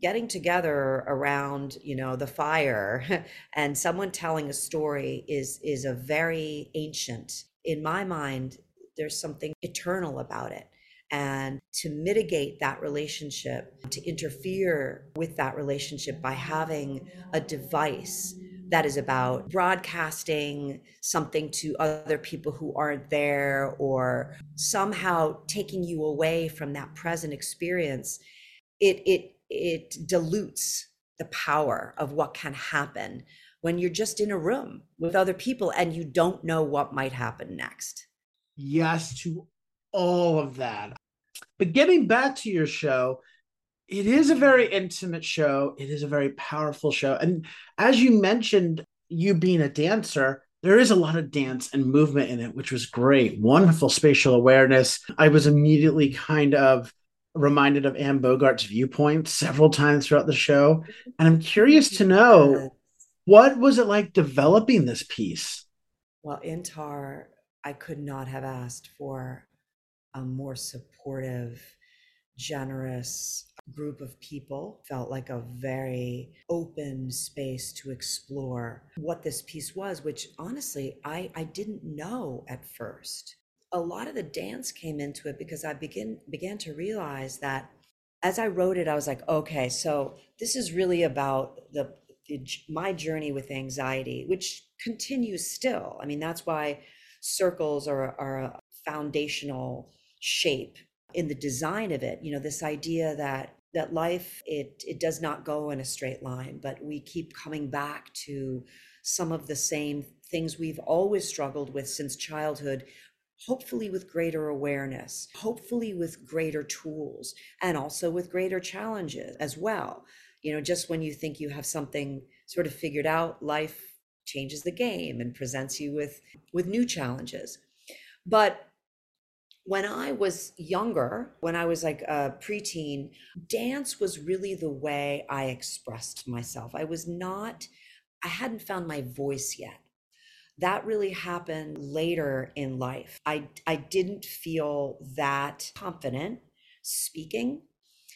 getting 0.00 0.26
together 0.26 1.04
around 1.06 1.76
you 1.82 1.96
know 1.96 2.16
the 2.16 2.26
fire 2.26 3.26
and 3.54 3.76
someone 3.76 4.10
telling 4.10 4.48
a 4.48 4.52
story 4.52 5.24
is 5.28 5.60
is 5.62 5.84
a 5.84 5.92
very 5.92 6.70
ancient 6.74 7.44
in 7.64 7.82
my 7.82 8.04
mind 8.04 8.58
there's 8.98 9.20
something 9.20 9.54
eternal 9.62 10.18
about 10.18 10.52
it. 10.52 10.68
And 11.10 11.58
to 11.74 11.90
mitigate 11.90 12.60
that 12.60 12.82
relationship, 12.82 13.72
to 13.90 14.04
interfere 14.06 15.06
with 15.16 15.36
that 15.36 15.56
relationship 15.56 16.20
by 16.20 16.32
having 16.32 17.08
a 17.32 17.40
device 17.40 18.34
that 18.70 18.84
is 18.84 18.98
about 18.98 19.48
broadcasting 19.48 20.82
something 21.00 21.50
to 21.50 21.74
other 21.78 22.18
people 22.18 22.52
who 22.52 22.74
aren't 22.76 23.08
there 23.08 23.74
or 23.78 24.36
somehow 24.56 25.38
taking 25.46 25.82
you 25.82 26.04
away 26.04 26.48
from 26.48 26.74
that 26.74 26.94
present 26.94 27.32
experience, 27.32 28.18
it, 28.78 29.00
it, 29.06 29.36
it 29.48 29.94
dilutes 30.06 30.88
the 31.18 31.24
power 31.26 31.94
of 31.96 32.12
what 32.12 32.34
can 32.34 32.52
happen 32.52 33.22
when 33.60 33.78
you're 33.78 33.90
just 33.90 34.20
in 34.20 34.30
a 34.30 34.38
room 34.38 34.82
with 34.98 35.16
other 35.16 35.34
people 35.34 35.72
and 35.76 35.94
you 35.94 36.04
don't 36.04 36.44
know 36.44 36.62
what 36.62 36.94
might 36.94 37.12
happen 37.12 37.56
next 37.56 38.07
yes 38.58 39.20
to 39.20 39.46
all 39.92 40.38
of 40.38 40.56
that. 40.56 40.96
But 41.58 41.72
getting 41.72 42.06
back 42.06 42.36
to 42.36 42.50
your 42.50 42.66
show, 42.66 43.20
it 43.86 44.06
is 44.06 44.28
a 44.28 44.34
very 44.34 44.66
intimate 44.70 45.24
show. 45.24 45.74
It 45.78 45.88
is 45.88 46.02
a 46.02 46.08
very 46.08 46.30
powerful 46.30 46.92
show. 46.92 47.14
And 47.14 47.46
as 47.78 48.00
you 48.00 48.20
mentioned, 48.20 48.84
you 49.08 49.34
being 49.34 49.62
a 49.62 49.68
dancer, 49.68 50.42
there 50.62 50.78
is 50.78 50.90
a 50.90 50.96
lot 50.96 51.16
of 51.16 51.30
dance 51.30 51.72
and 51.72 51.86
movement 51.86 52.30
in 52.30 52.40
it, 52.40 52.54
which 52.54 52.72
was 52.72 52.86
great. 52.86 53.40
Wonderful 53.40 53.88
spatial 53.88 54.34
awareness. 54.34 55.00
I 55.16 55.28
was 55.28 55.46
immediately 55.46 56.12
kind 56.12 56.54
of 56.54 56.92
reminded 57.34 57.86
of 57.86 57.96
Anne 57.96 58.20
Bogart's 58.20 58.64
viewpoint 58.64 59.28
several 59.28 59.70
times 59.70 60.06
throughout 60.06 60.26
the 60.26 60.34
show. 60.34 60.84
And 61.18 61.28
I'm 61.28 61.40
curious 61.40 61.98
to 61.98 62.04
know 62.04 62.74
what 63.24 63.58
was 63.58 63.78
it 63.78 63.86
like 63.86 64.12
developing 64.12 64.84
this 64.84 65.04
piece? 65.04 65.64
Well, 66.22 66.40
Intar 66.44 67.24
I 67.64 67.72
could 67.72 67.98
not 67.98 68.28
have 68.28 68.44
asked 68.44 68.90
for 68.96 69.46
a 70.14 70.22
more 70.22 70.56
supportive, 70.56 71.60
generous 72.36 73.52
group 73.72 74.00
of 74.00 74.18
people. 74.20 74.80
Felt 74.88 75.10
like 75.10 75.28
a 75.28 75.44
very 75.54 76.32
open 76.48 77.10
space 77.10 77.72
to 77.74 77.90
explore 77.90 78.84
what 78.96 79.22
this 79.22 79.42
piece 79.42 79.74
was, 79.74 80.02
which 80.02 80.28
honestly, 80.38 80.98
I, 81.04 81.30
I 81.34 81.44
didn't 81.44 81.84
know 81.84 82.44
at 82.48 82.64
first. 82.64 83.36
A 83.72 83.80
lot 83.80 84.08
of 84.08 84.14
the 84.14 84.22
dance 84.22 84.72
came 84.72 84.98
into 84.98 85.28
it 85.28 85.38
because 85.38 85.64
I 85.64 85.74
begin 85.74 86.18
began 86.30 86.56
to 86.58 86.74
realize 86.74 87.38
that 87.40 87.70
as 88.22 88.38
I 88.38 88.48
wrote 88.48 88.78
it, 88.78 88.88
I 88.88 88.94
was 88.94 89.06
like, 89.06 89.26
okay, 89.28 89.68
so 89.68 90.16
this 90.40 90.56
is 90.56 90.72
really 90.72 91.02
about 91.04 91.60
the, 91.72 91.94
the 92.28 92.44
my 92.68 92.92
journey 92.92 93.30
with 93.30 93.50
anxiety, 93.50 94.24
which 94.26 94.64
continues 94.82 95.50
still. 95.50 95.98
I 96.02 96.06
mean, 96.06 96.18
that's 96.18 96.46
why 96.46 96.80
circles 97.20 97.88
are, 97.88 98.14
are 98.18 98.38
a 98.38 98.60
foundational 98.84 99.90
shape 100.20 100.76
in 101.14 101.28
the 101.28 101.34
design 101.34 101.92
of 101.92 102.02
it. 102.02 102.20
You 102.22 102.32
know 102.32 102.38
this 102.38 102.62
idea 102.62 103.16
that 103.16 103.54
that 103.74 103.92
life 103.92 104.42
it 104.46 104.82
it 104.86 104.98
does 105.00 105.20
not 105.20 105.44
go 105.44 105.70
in 105.70 105.80
a 105.80 105.84
straight 105.84 106.22
line 106.22 106.58
but 106.62 106.82
we 106.82 107.00
keep 107.00 107.34
coming 107.34 107.68
back 107.68 108.12
to 108.14 108.64
some 109.02 109.30
of 109.32 109.46
the 109.46 109.56
same 109.56 110.04
things 110.30 110.58
we've 110.58 110.78
always 110.80 111.28
struggled 111.28 111.72
with 111.72 111.88
since 111.88 112.16
childhood 112.16 112.84
hopefully 113.46 113.90
with 113.90 114.10
greater 114.10 114.48
awareness 114.48 115.28
hopefully 115.36 115.94
with 115.94 116.26
greater 116.26 116.62
tools 116.62 117.34
and 117.62 117.76
also 117.76 118.10
with 118.10 118.30
greater 118.30 118.60
challenges 118.60 119.36
as 119.36 119.56
well. 119.56 120.04
You 120.42 120.54
know 120.54 120.60
just 120.60 120.88
when 120.88 121.02
you 121.02 121.12
think 121.12 121.40
you 121.40 121.50
have 121.50 121.66
something 121.66 122.22
sort 122.46 122.66
of 122.66 122.74
figured 122.74 123.06
out 123.06 123.42
life 123.42 123.87
changes 124.28 124.62
the 124.62 124.70
game 124.70 125.20
and 125.20 125.34
presents 125.34 125.80
you 125.80 125.94
with 125.94 126.20
with 126.52 126.66
new 126.66 126.84
challenges 126.86 127.58
but 128.26 128.68
when 129.64 129.84
I 129.84 130.12
was 130.12 130.54
younger, 130.56 131.34
when 131.40 131.54
I 131.54 131.66
was 131.66 131.84
like 131.84 132.00
a 132.08 132.34
preteen, 132.40 133.10
dance 133.48 134.00
was 134.00 134.18
really 134.18 134.54
the 134.54 134.70
way 134.70 135.26
I 135.28 135.44
expressed 135.44 136.26
myself. 136.26 136.74
I 136.74 136.84
was 136.84 137.06
not, 137.06 137.68
I 138.24 138.28
hadn't 138.28 138.62
found 138.62 138.86
my 138.86 139.02
voice 139.02 139.56
yet. 139.58 139.80
That 140.56 140.86
really 140.86 141.10
happened 141.10 141.76
later 141.78 142.50
in 142.56 142.78
life. 142.78 143.20
I, 143.26 143.48
I 143.66 143.76
didn't 143.76 144.24
feel 144.24 144.98
that 145.16 145.70
confident 145.76 146.40
speaking 146.80 147.60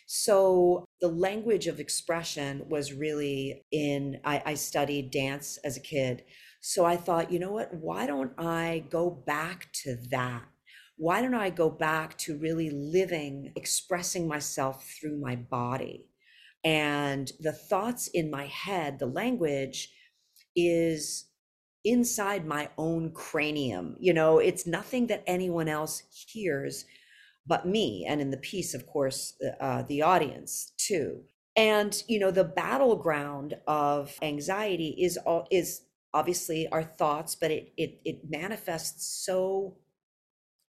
so 0.07 0.87
the 1.03 1.09
language 1.09 1.67
of 1.67 1.81
expression 1.81 2.65
was 2.69 2.93
really 2.93 3.65
in, 3.73 4.21
I, 4.25 4.41
I 4.47 4.55
studied 4.55 5.11
dance 5.11 5.59
as 5.65 5.77
a 5.77 5.81
kid. 5.81 6.23
So 6.61 6.85
I 6.85 6.97
thought, 6.97 7.33
you 7.33 7.41
know 7.41 7.51
what? 7.51 7.75
Why 7.75 8.07
don't 8.07 8.33
I 8.39 8.85
go 8.89 9.11
back 9.11 9.69
to 9.83 9.97
that? 10.13 10.45
Why 10.97 11.21
don't 11.21 11.35
I 11.35 11.51
go 11.51 11.69
back 11.69 12.17
to 12.19 12.39
really 12.39 12.71
living, 12.71 13.53
expressing 13.57 14.29
myself 14.29 14.89
through 15.01 15.19
my 15.21 15.35
body? 15.35 16.07
And 16.63 17.33
the 17.41 17.53
thoughts 17.53 18.07
in 18.07 18.31
my 18.31 18.47
head, 18.47 19.01
the 19.01 19.07
language 19.07 19.89
is 20.55 21.25
inside 21.85 22.47
my 22.47 22.69
own 22.79 23.11
cranium. 23.11 23.97
You 23.99 24.15
know, 24.15 24.39
it's 24.39 24.69
nothing 24.69 25.09
that 25.09 25.25
anyone 25.27 25.67
else 25.67 26.05
hears 26.13 26.85
but 27.47 27.67
me 27.67 28.07
and 28.09 28.21
in 28.21 28.31
the 28.31 28.37
piece 28.37 28.75
of 28.75 28.87
course 28.87 29.35
uh, 29.61 29.83
the 29.89 30.03
audience 30.03 30.72
too. 30.87 31.23
And 31.57 32.03
you 32.09 32.19
know 32.19 32.31
the 32.31 32.45
battleground 32.45 33.55
of 33.67 34.17
anxiety 34.23 34.97
is 34.99 35.19
all 35.19 35.47
is 35.51 35.83
obviously 36.15 36.69
our 36.69 36.83
thoughts 36.83 37.35
but 37.35 37.51
it 37.51 37.73
it, 37.77 38.01
it 38.05 38.21
manifests 38.29 39.25
so 39.25 39.77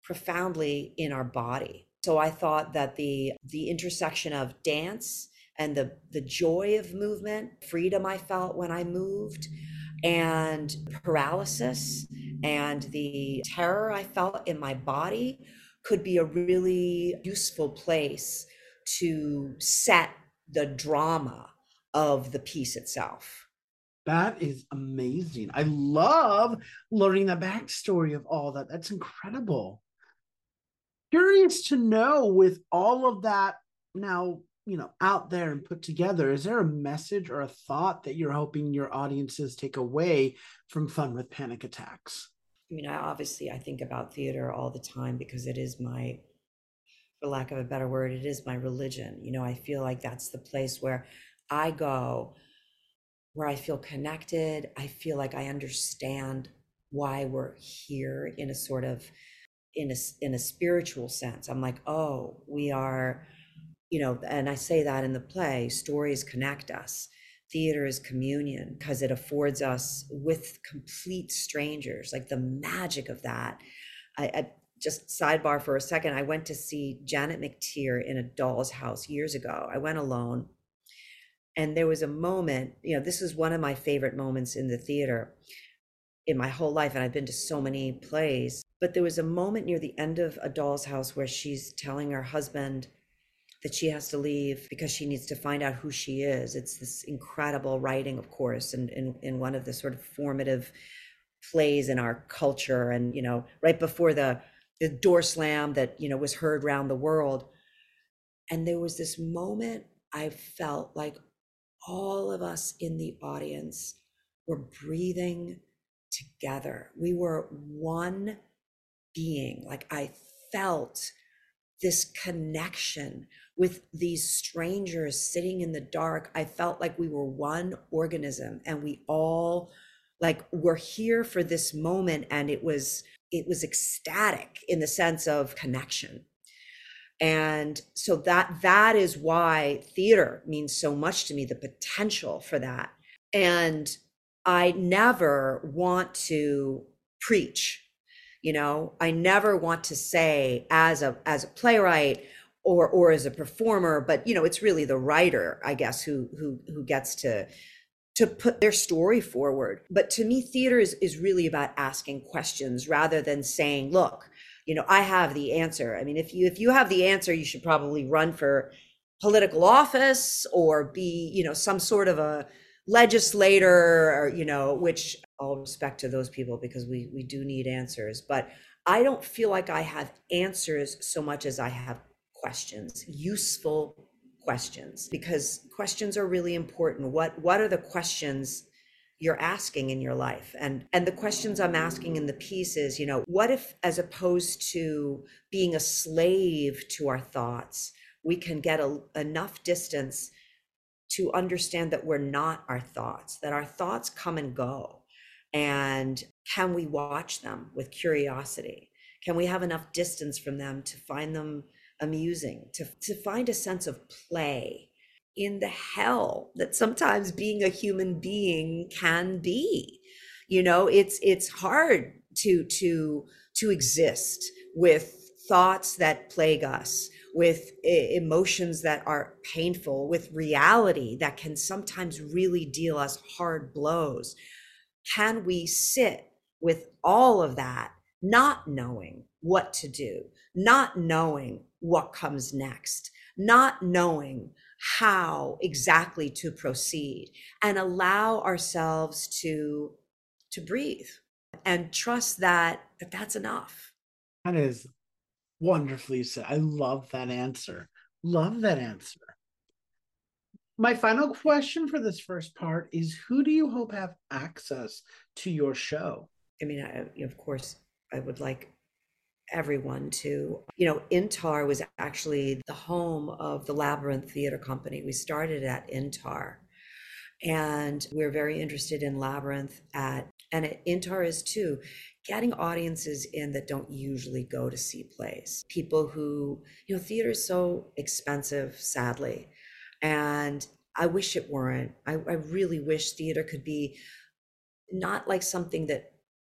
profoundly 0.04 0.94
in 0.98 1.14
our 1.14 1.24
body. 1.24 1.88
So 2.04 2.18
i 2.18 2.30
thought 2.30 2.74
that 2.74 2.98
the 2.98 3.34
the 3.46 3.70
intersection 3.70 4.34
of 4.34 4.62
dance 4.64 5.30
and 5.58 5.76
the 5.76 5.98
the 6.12 6.22
joy 6.22 6.78
of 6.80 6.94
movement 6.94 7.52
freedom 7.70 8.06
i 8.06 8.18
felt 8.18 8.56
when 8.56 8.72
i 8.72 8.84
moved 8.84 9.48
and 10.04 10.76
paralysis 11.04 12.08
and 12.44 12.84
the 12.84 13.42
terror 13.46 13.92
i 13.92 14.04
felt 14.04 14.48
in 14.48 14.60
my 14.60 14.74
body 14.74 15.40
could 15.84 16.04
be 16.04 16.18
a 16.18 16.26
really 16.26 17.16
useful 17.24 17.70
place 17.70 18.46
to 19.00 19.56
set 19.60 20.12
the 20.50 20.66
drama 20.66 21.50
of 21.94 22.32
the 22.32 22.40
piece 22.40 22.76
itself. 22.76 23.48
That 24.06 24.42
is 24.42 24.66
amazing. 24.72 25.52
I 25.54 25.64
love 25.64 26.62
learning 26.92 27.28
the 27.28 27.38
backstory 27.38 28.16
of 28.16 28.26
all 28.26 28.52
that. 28.54 28.68
That's 28.70 28.92
incredible. 28.92 29.82
Curious 31.12 31.70
to 31.70 31.78
know 31.78 32.26
with 32.26 32.60
all 32.72 33.08
of 33.08 33.22
that 33.22 33.56
now 33.96 34.40
you 34.66 34.78
know 34.78 34.90
out 35.02 35.30
there 35.30 35.52
and 35.52 35.64
put 35.64 35.82
together 35.82 36.32
is 36.32 36.44
there 36.44 36.60
a 36.60 36.66
message 36.66 37.30
or 37.30 37.42
a 37.42 37.48
thought 37.48 38.04
that 38.04 38.16
you're 38.16 38.32
hoping 38.32 38.74
your 38.74 38.94
audiences 38.94 39.56
take 39.56 39.78
away 39.78 40.36
from 40.68 40.88
fun 40.88 41.14
with 41.14 41.30
panic 41.30 41.64
attacks 41.64 42.30
i 42.72 42.76
mean 42.76 42.88
i 42.88 42.96
obviously 42.96 43.52
i 43.52 43.58
think 43.58 43.82
about 43.82 44.14
theater 44.14 44.52
all 44.52 44.70
the 44.70 44.80
time 44.80 45.18
because 45.18 45.48
it 45.48 45.58
is 45.58 45.80
my 45.80 46.18
for 47.24 47.30
lack 47.30 47.52
of 47.52 47.58
a 47.58 47.64
better 47.64 47.88
word 47.88 48.12
it 48.12 48.26
is 48.26 48.46
my 48.46 48.56
religion 48.56 49.18
you 49.22 49.32
know 49.32 49.44
i 49.44 49.54
feel 49.54 49.82
like 49.82 50.02
that's 50.02 50.30
the 50.30 50.38
place 50.38 50.82
where 50.82 51.06
i 51.50 51.72
go 51.72 52.36
where 53.34 53.48
i 53.48 53.56
feel 53.56 53.78
connected 53.78 54.70
i 54.78 54.88
feel 54.88 55.18
like 55.18 55.34
i 55.34 55.48
understand 55.48 56.50
why 56.92 57.26
we're 57.26 57.56
here 57.58 58.34
in 58.38 58.50
a 58.50 58.56
sort 58.56 58.84
of 58.84 59.04
in 59.76 59.92
a 59.92 59.96
in 60.22 60.34
a 60.34 60.40
spiritual 60.40 61.08
sense 61.08 61.48
i'm 61.48 61.62
like 61.62 61.78
oh 61.88 62.44
we 62.48 62.72
are 62.72 63.26
you 63.94 64.00
know, 64.00 64.18
and 64.28 64.50
I 64.50 64.56
say 64.56 64.82
that 64.82 65.04
in 65.04 65.14
the 65.14 65.20
play, 65.20 65.70
stories 65.70 66.24
connect 66.24 66.72
us. 66.72 67.10
Theater 67.52 67.86
is 67.86 68.00
communion 68.00 68.76
because 68.80 69.04
it 69.04 69.12
affords 69.12 69.62
us 69.62 70.06
with 70.10 70.58
complete 70.68 71.32
strangers, 71.32 72.10
like 72.12 72.28
the 72.28 72.38
magic 72.40 73.08
of 73.08 73.22
that. 73.22 73.60
I, 74.18 74.24
I 74.34 74.48
just 74.84 75.08
sidebar 75.08 75.62
for 75.62 75.76
a 75.76 75.82
second. 75.82 76.14
I 76.14 76.24
went 76.24 76.46
to 76.48 76.56
see 76.56 77.00
Janet 77.06 77.40
McTeer 77.40 78.06
in 78.06 78.18
a 78.18 78.24
doll's 78.24 78.72
house 78.72 79.08
years 79.08 79.34
ago. 79.34 79.70
I 79.74 79.78
went 79.78 79.98
alone. 79.98 80.48
And 81.56 81.78
there 81.78 81.88
was 81.88 82.02
a 82.02 82.08
moment, 82.08 82.74
you 82.84 82.98
know, 82.98 83.04
this 83.04 83.22
is 83.22 83.36
one 83.36 83.54
of 83.54 83.62
my 83.62 83.76
favorite 83.76 84.18
moments 84.18 84.56
in 84.56 84.68
the 84.68 84.78
theater 84.78 85.34
in 86.26 86.38
my 86.38 86.48
whole 86.48 86.74
life. 86.74 86.96
And 86.96 87.04
I've 87.04 87.14
been 87.14 87.28
to 87.28 87.34
so 87.34 87.62
many 87.62 87.92
plays. 87.94 88.64
But 88.82 88.94
there 88.94 89.04
was 89.04 89.20
a 89.20 89.24
moment 89.24 89.66
near 89.66 89.80
the 89.80 89.98
end 89.98 90.20
of 90.20 90.38
A 90.42 90.50
Doll's 90.50 90.86
House 90.86 91.16
where 91.16 91.28
she's 91.28 91.74
telling 91.74 92.12
her 92.12 92.24
husband, 92.24 92.88
that 93.64 93.74
she 93.74 93.90
has 93.90 94.10
to 94.10 94.18
leave 94.18 94.68
because 94.70 94.92
she 94.92 95.06
needs 95.06 95.26
to 95.28 95.36
find 95.36 95.64
out 95.64 95.76
who 95.76 95.90
she 95.90 96.22
is. 96.22 96.56
It's 96.56 96.78
this 96.78 97.04
incredible 97.06 97.80
writing, 97.80 98.18
of 98.18 98.30
course, 98.30 98.74
and 98.74 98.90
in, 98.90 99.16
in 99.22 99.40
one 99.40 99.56
of 99.56 99.64
the 99.64 99.72
sort 99.72 99.94
of 99.94 100.02
formative 100.02 100.72
plays 101.52 101.88
in 101.88 101.98
our 101.98 102.26
culture. 102.28 102.92
And, 102.92 103.16
you 103.16 103.22
know, 103.22 103.46
right 103.62 103.80
before 103.80 104.14
the, 104.14 104.42
the 104.84 104.90
door 104.90 105.22
slam 105.22 105.72
that, 105.76 105.96
you 105.98 106.10
know, 106.10 106.18
was 106.18 106.34
heard 106.34 106.62
around 106.62 106.90
the 106.90 106.96
world. 106.96 107.46
And 108.52 108.68
there 108.68 108.82
was 108.82 108.98
this 108.98 109.18
moment 109.18 109.86
I 110.14 110.30
felt 110.30 110.92
like 110.94 111.16
all 111.88 112.30
of 112.34 112.42
us 112.42 112.74
in 112.82 112.98
the 112.98 113.16
audience 113.24 113.96
were 114.46 114.68
breathing 114.84 115.62
together. 116.12 116.92
We 117.00 117.14
were 117.14 117.48
one 117.50 118.40
being. 119.16 119.64
Like 119.66 119.88
I 119.90 120.12
felt 120.52 121.00
this 121.82 122.12
connection 122.22 123.28
with 123.56 123.84
these 123.94 124.34
strangers 124.34 125.32
sitting 125.32 125.62
in 125.62 125.72
the 125.72 125.88
dark. 125.94 126.30
I 126.36 126.44
felt 126.44 126.82
like 126.82 127.00
we 127.00 127.08
were 127.08 127.24
one 127.24 127.76
organism 127.90 128.60
and 128.66 128.84
we 128.84 129.06
all 129.08 129.72
like 130.20 130.44
were 130.52 130.76
here 130.76 131.24
for 131.24 131.42
this 131.42 131.74
moment 131.74 132.26
and 132.32 132.50
it 132.50 132.66
was 132.66 133.06
it 133.34 133.46
was 133.48 133.64
ecstatic 133.64 134.60
in 134.70 134.80
the 134.80 134.88
sense 134.88 135.28
of 135.28 135.56
connection. 135.56 136.26
And 137.20 137.82
so 137.94 138.16
that 138.18 138.62
that 138.62 138.96
is 138.96 139.18
why 139.18 139.82
theater 139.96 140.44
means 140.48 140.78
so 140.78 140.96
much 140.96 141.26
to 141.26 141.34
me 141.34 141.44
the 141.46 141.56
potential 141.56 142.40
for 142.40 142.60
that. 142.60 142.92
And 143.34 143.90
I 144.46 144.72
never 144.72 145.62
want 145.74 146.14
to 146.16 146.84
preach 147.20 147.84
you 148.44 148.54
know 148.54 148.94
i 149.02 149.10
never 149.10 149.58
want 149.58 149.84
to 149.86 149.96
say 149.96 150.68
as 150.70 151.02
a 151.02 151.18
as 151.26 151.44
a 151.44 151.48
playwright 151.48 152.24
or 152.64 152.88
or 152.88 153.12
as 153.12 153.26
a 153.26 153.32
performer 153.32 154.02
but 154.02 154.28
you 154.28 154.36
know 154.36 154.44
it's 154.44 154.62
really 154.62 154.86
the 154.86 154.98
writer 154.98 155.60
i 155.66 155.74
guess 155.74 156.04
who 156.04 156.30
who 156.38 156.60
who 156.68 156.84
gets 156.84 157.16
to 157.16 157.48
to 158.16 158.28
put 158.28 158.62
their 158.62 158.72
story 158.72 159.20
forward. 159.22 159.82
But 159.90 160.10
to 160.12 160.26
me 160.26 160.42
theater 160.42 160.80
is 160.80 160.94
is 161.02 161.18
really 161.18 161.48
about 161.48 161.72
asking 161.78 162.22
questions 162.22 162.88
rather 162.88 163.22
than 163.22 163.44
saying 163.44 163.92
look 163.92 164.30
you 164.66 164.76
know 164.76 164.86
i 164.88 165.02
have 165.02 165.34
the 165.34 165.54
answer. 165.54 165.98
I 166.00 166.04
mean 166.04 166.18
if 166.18 166.34
you 166.34 166.48
if 166.48 166.60
you 166.60 166.72
have 166.72 166.90
the 166.90 167.06
answer 167.08 167.34
you 167.34 167.46
should 167.46 167.64
probably 167.64 168.06
run 168.06 168.34
for 168.34 168.72
political 169.22 169.64
office 169.64 170.46
or 170.54 170.86
be 170.86 171.32
you 171.34 171.44
know 171.44 171.54
some 171.54 171.80
sort 171.80 172.08
of 172.08 172.20
a 172.20 172.48
legislator 172.88 174.14
or 174.14 174.32
you 174.36 174.46
know 174.46 174.74
which 174.74 175.16
all 175.40 175.58
respect 175.58 176.00
to 176.02 176.10
those 176.10 176.30
people 176.30 176.58
because 176.62 176.86
we 176.88 177.10
we 177.14 177.24
do 177.24 177.44
need 177.44 177.68
answers. 177.68 178.22
But 178.22 178.50
i 178.86 179.02
don't 179.02 179.24
feel 179.24 179.50
like 179.50 179.70
i 179.70 179.80
have 179.80 180.12
answers 180.30 180.98
so 181.00 181.22
much 181.22 181.46
as 181.46 181.58
i 181.58 181.70
have 181.70 182.02
questions, 182.44 183.06
useful 183.08 183.96
questions, 184.44 185.08
because 185.10 185.68
questions 185.76 186.18
are 186.18 186.28
really 186.28 186.56
important. 186.56 187.12
What 187.12 187.40
what 187.42 187.62
are 187.62 187.68
the 187.68 187.78
questions 187.78 188.64
you're 189.20 189.40
asking 189.40 189.90
in 189.90 190.02
your 190.02 190.16
life? 190.16 190.56
And 190.60 190.86
and 190.94 191.06
the 191.06 191.12
questions 191.12 191.60
I'm 191.60 191.76
asking 191.76 192.16
in 192.16 192.26
the 192.26 192.34
piece 192.34 192.78
is, 192.78 193.00
you 193.00 193.06
know, 193.06 193.24
what 193.28 193.52
if 193.52 193.76
as 193.84 194.00
opposed 194.00 194.72
to 194.74 195.24
being 195.52 195.76
a 195.76 195.80
slave 195.80 196.84
to 196.98 197.08
our 197.08 197.20
thoughts, 197.20 197.94
we 198.24 198.36
can 198.36 198.62
get 198.62 198.80
a, 198.80 199.00
enough 199.16 199.64
distance 199.64 200.32
to 201.12 201.32
understand 201.34 201.92
that 201.92 202.06
we're 202.06 202.18
not 202.18 202.64
our 202.68 202.80
thoughts, 202.80 203.38
that 203.40 203.54
our 203.54 203.66
thoughts 203.66 204.10
come 204.10 204.38
and 204.38 204.56
go. 204.56 205.04
And 205.54 206.24
can 206.56 206.74
we 206.74 206.88
watch 206.88 207.42
them 207.42 207.70
with 207.76 207.92
curiosity? 207.92 208.90
Can 209.24 209.36
we 209.36 209.46
have 209.46 209.64
enough 209.64 209.92
distance 209.94 210.40
from 210.40 210.58
them 210.58 210.82
to 210.84 210.98
find 210.98 211.36
them 211.36 211.64
amusing, 212.04 212.66
to, 212.74 212.86
to 213.02 213.16
find 213.24 213.50
a 213.50 213.54
sense 213.54 213.88
of 213.88 214.00
play 214.30 214.90
in 215.36 215.60
the 215.60 215.68
hell 215.68 216.52
that 216.56 216.76
sometimes 216.76 217.32
being 217.32 217.64
a 217.64 217.70
human 217.70 218.20
being 218.20 218.90
can 218.92 219.40
be. 219.40 220.00
You 220.48 220.62
know, 220.62 220.88
it's 220.88 221.20
it's 221.24 221.50
hard 221.50 222.14
to 222.38 222.64
to 222.66 223.26
to 223.56 223.70
exist 223.72 224.44
with 224.76 225.16
thoughts 225.48 225.96
that 225.98 226.30
plague 226.30 226.64
us, 226.64 227.10
with 227.34 227.72
emotions 227.84 228.82
that 228.84 229.04
are 229.06 229.36
painful, 229.54 230.08
with 230.08 230.32
reality 230.32 231.18
that 231.20 231.38
can 231.38 231.56
sometimes 231.56 232.22
really 232.22 232.66
deal 232.66 232.98
us 232.98 233.22
hard 233.38 233.74
blows. 233.74 234.36
Can 235.16 235.44
we 235.44 235.66
sit 235.66 236.28
with 236.62 236.90
all 237.04 237.42
of 237.42 237.56
that, 237.58 237.92
not 238.22 238.68
knowing 238.68 239.26
what 239.44 239.74
to 239.74 239.88
do, 239.88 240.24
not 240.56 240.98
knowing 240.98 241.62
what 241.80 242.14
comes 242.14 242.54
next, 242.54 243.12
not 243.38 243.84
knowing 243.84 244.50
how 244.98 245.58
exactly 245.62 246.30
to 246.30 246.52
proceed 246.52 247.32
and 247.62 247.78
allow 247.78 248.42
ourselves 248.42 249.28
to 249.42 249.92
to 250.52 250.62
breathe 250.62 251.08
and 251.66 251.92
trust 251.92 252.40
that, 252.40 252.82
that 253.00 253.12
that's 253.12 253.36
enough. 253.36 253.92
That 254.46 254.56
is 254.56 254.88
wonderfully 255.60 256.24
said. 256.24 256.46
I 256.48 256.58
love 256.58 257.10
that 257.12 257.30
answer. 257.30 257.90
Love 258.24 258.62
that 258.62 258.78
answer. 258.78 259.20
My 260.78 260.94
final 260.94 261.34
question 261.34 261.88
for 261.88 262.00
this 262.00 262.20
first 262.20 262.56
part 262.56 262.90
is 262.92 263.18
who 263.28 263.44
do 263.44 263.52
you 263.52 263.70
hope 263.70 263.94
have 263.94 264.14
access 264.32 265.02
to 265.38 265.52
your 265.52 265.74
show? 265.74 266.30
I 266.62 266.66
mean, 266.66 266.84
I, 266.84 267.24
of 267.24 267.38
course, 267.38 267.78
I 268.12 268.20
would 268.20 268.40
like 268.40 268.73
everyone 269.54 270.10
to. 270.10 270.60
You 270.76 270.88
know, 270.88 271.02
Intar 271.12 271.66
was 271.66 271.82
actually 271.98 272.62
the 272.68 272.74
home 272.74 273.30
of 273.30 273.66
the 273.66 273.74
Labyrinth 273.74 274.32
Theater 274.32 274.58
Company. 274.58 275.02
We 275.04 275.14
started 275.14 275.64
at 275.64 275.90
Intar. 275.90 276.56
And 277.44 278.06
we're 278.12 278.32
very 278.32 278.62
interested 278.62 279.04
in 279.04 279.20
Labyrinth 279.20 279.82
at, 279.94 280.30
and 280.52 280.66
at 280.66 280.86
Intar 280.86 281.28
is 281.28 281.44
too, 281.44 281.80
getting 282.26 282.54
audiences 282.54 283.28
in 283.34 283.52
that 283.52 283.68
don't 283.68 283.92
usually 283.92 284.44
go 284.44 284.70
to 284.70 284.78
see 284.78 285.10
plays. 285.16 285.66
People 285.68 286.08
who, 286.08 286.62
you 286.88 286.96
know, 286.96 287.02
theater 287.02 287.32
is 287.32 287.46
so 287.46 287.92
expensive, 287.98 288.76
sadly. 288.80 289.50
And 290.02 290.66
I 290.96 291.08
wish 291.08 291.36
it 291.36 291.50
weren't. 291.50 291.92
I, 292.06 292.14
I 292.14 292.34
really 292.34 292.80
wish 292.80 293.12
theater 293.12 293.44
could 293.44 293.64
be 293.64 293.98
not 294.92 295.28
like 295.28 295.44
something 295.44 295.88
that 295.88 296.13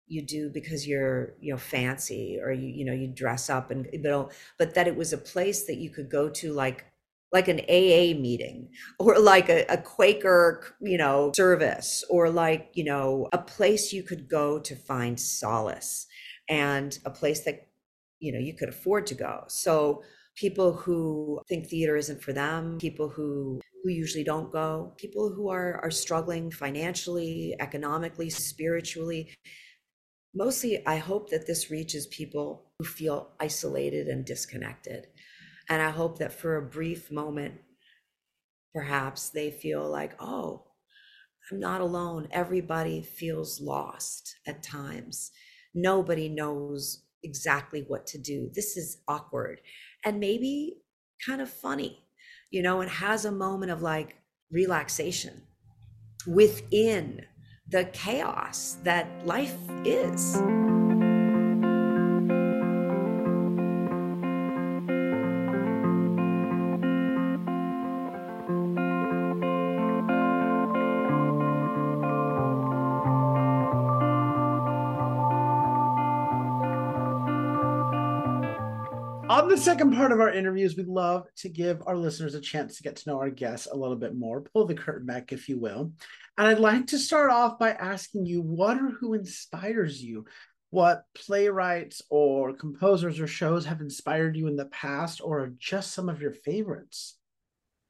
you 0.06 0.22
do 0.22 0.50
because 0.50 0.86
you're 0.86 1.34
you 1.40 1.52
know 1.52 1.58
fancy 1.58 2.38
or 2.42 2.52
you 2.52 2.68
you 2.68 2.84
know 2.84 2.92
you 2.92 3.08
dress 3.08 3.50
up 3.50 3.70
and 3.70 3.88
but 4.02 4.32
but 4.58 4.74
that 4.74 4.88
it 4.88 4.96
was 4.96 5.12
a 5.12 5.18
place 5.18 5.66
that 5.66 5.76
you 5.76 5.90
could 5.90 6.10
go 6.10 6.28
to 6.28 6.52
like 6.52 6.84
like 7.32 7.48
an 7.48 7.60
AA 7.68 8.18
meeting 8.18 8.68
or 8.98 9.18
like 9.18 9.48
a, 9.48 9.64
a 9.68 9.76
Quaker 9.76 10.62
you 10.80 10.98
know 10.98 11.32
service 11.34 12.04
or 12.08 12.30
like 12.30 12.70
you 12.74 12.84
know 12.84 13.28
a 13.32 13.38
place 13.38 13.92
you 13.92 14.02
could 14.02 14.28
go 14.28 14.58
to 14.60 14.76
find 14.76 15.18
solace 15.18 16.06
and 16.48 16.98
a 17.04 17.10
place 17.10 17.40
that 17.44 17.68
you 18.20 18.32
know 18.32 18.38
you 18.38 18.54
could 18.54 18.68
afford 18.68 19.06
to 19.06 19.14
go. 19.14 19.44
So 19.48 20.02
people 20.36 20.72
who 20.72 21.40
think 21.48 21.66
theater 21.66 21.96
isn't 21.96 22.22
for 22.22 22.32
them 22.32 22.78
people 22.78 23.08
who 23.08 23.58
who 23.82 23.90
usually 23.90 24.22
don't 24.22 24.52
go 24.52 24.92
people 24.98 25.30
who 25.30 25.48
are 25.48 25.80
are 25.82 25.90
struggling 25.90 26.50
financially 26.50 27.56
economically 27.58 28.28
spiritually 28.28 29.30
mostly 30.36 30.86
I 30.86 30.96
hope 30.96 31.30
that 31.30 31.46
this 31.46 31.70
reaches 31.70 32.06
people 32.06 32.70
who 32.78 32.84
feel 32.84 33.30
isolated 33.40 34.06
and 34.06 34.24
disconnected. 34.24 35.08
And 35.68 35.82
I 35.82 35.90
hope 35.90 36.18
that 36.18 36.32
for 36.32 36.56
a 36.56 36.62
brief 36.62 37.10
moment, 37.10 37.54
perhaps 38.74 39.30
they 39.30 39.50
feel 39.50 39.88
like, 39.88 40.14
oh, 40.20 40.64
I'm 41.50 41.58
not 41.58 41.80
alone. 41.80 42.28
Everybody 42.30 43.02
feels 43.02 43.60
lost 43.60 44.36
at 44.46 44.62
times. 44.62 45.30
Nobody 45.74 46.28
knows 46.28 47.04
exactly 47.22 47.84
what 47.88 48.06
to 48.08 48.18
do. 48.18 48.50
This 48.54 48.76
is 48.76 48.98
awkward 49.08 49.60
and 50.04 50.20
maybe 50.20 50.76
kind 51.24 51.40
of 51.40 51.50
funny, 51.50 52.04
you 52.50 52.62
know, 52.62 52.80
and 52.80 52.90
has 52.90 53.24
a 53.24 53.32
moment 53.32 53.72
of 53.72 53.82
like 53.82 54.16
relaxation 54.52 55.42
within 56.26 57.22
the 57.68 57.84
chaos 57.86 58.78
that 58.84 59.08
life 59.26 59.56
is. 59.84 60.36
On 79.28 79.48
the 79.48 79.56
second 79.56 79.92
part 79.92 80.12
of 80.12 80.20
our 80.20 80.32
interviews, 80.32 80.76
we'd 80.76 80.86
love 80.86 81.26
to 81.38 81.48
give 81.48 81.82
our 81.86 81.96
listeners 81.96 82.34
a 82.34 82.40
chance 82.40 82.76
to 82.76 82.82
get 82.82 82.96
to 82.96 83.10
know 83.10 83.18
our 83.18 83.30
guests 83.30 83.66
a 83.66 83.76
little 83.76 83.96
bit 83.96 84.14
more, 84.14 84.40
pull 84.40 84.66
the 84.66 84.74
curtain 84.74 85.04
back, 85.04 85.32
if 85.32 85.48
you 85.48 85.58
will. 85.58 85.92
And 86.38 86.48
I'd 86.48 86.58
like 86.58 86.88
to 86.88 86.98
start 86.98 87.30
off 87.30 87.58
by 87.58 87.70
asking 87.70 88.26
you 88.26 88.42
what 88.42 88.76
or 88.76 88.90
who 88.90 89.14
inspires 89.14 90.02
you? 90.02 90.26
What 90.70 91.04
playwrights 91.14 92.02
or 92.10 92.52
composers 92.52 93.20
or 93.20 93.26
shows 93.26 93.64
have 93.64 93.80
inspired 93.80 94.36
you 94.36 94.46
in 94.46 94.56
the 94.56 94.66
past 94.66 95.20
or 95.22 95.40
are 95.40 95.52
just 95.58 95.92
some 95.92 96.08
of 96.08 96.20
your 96.20 96.32
favorites? 96.32 97.18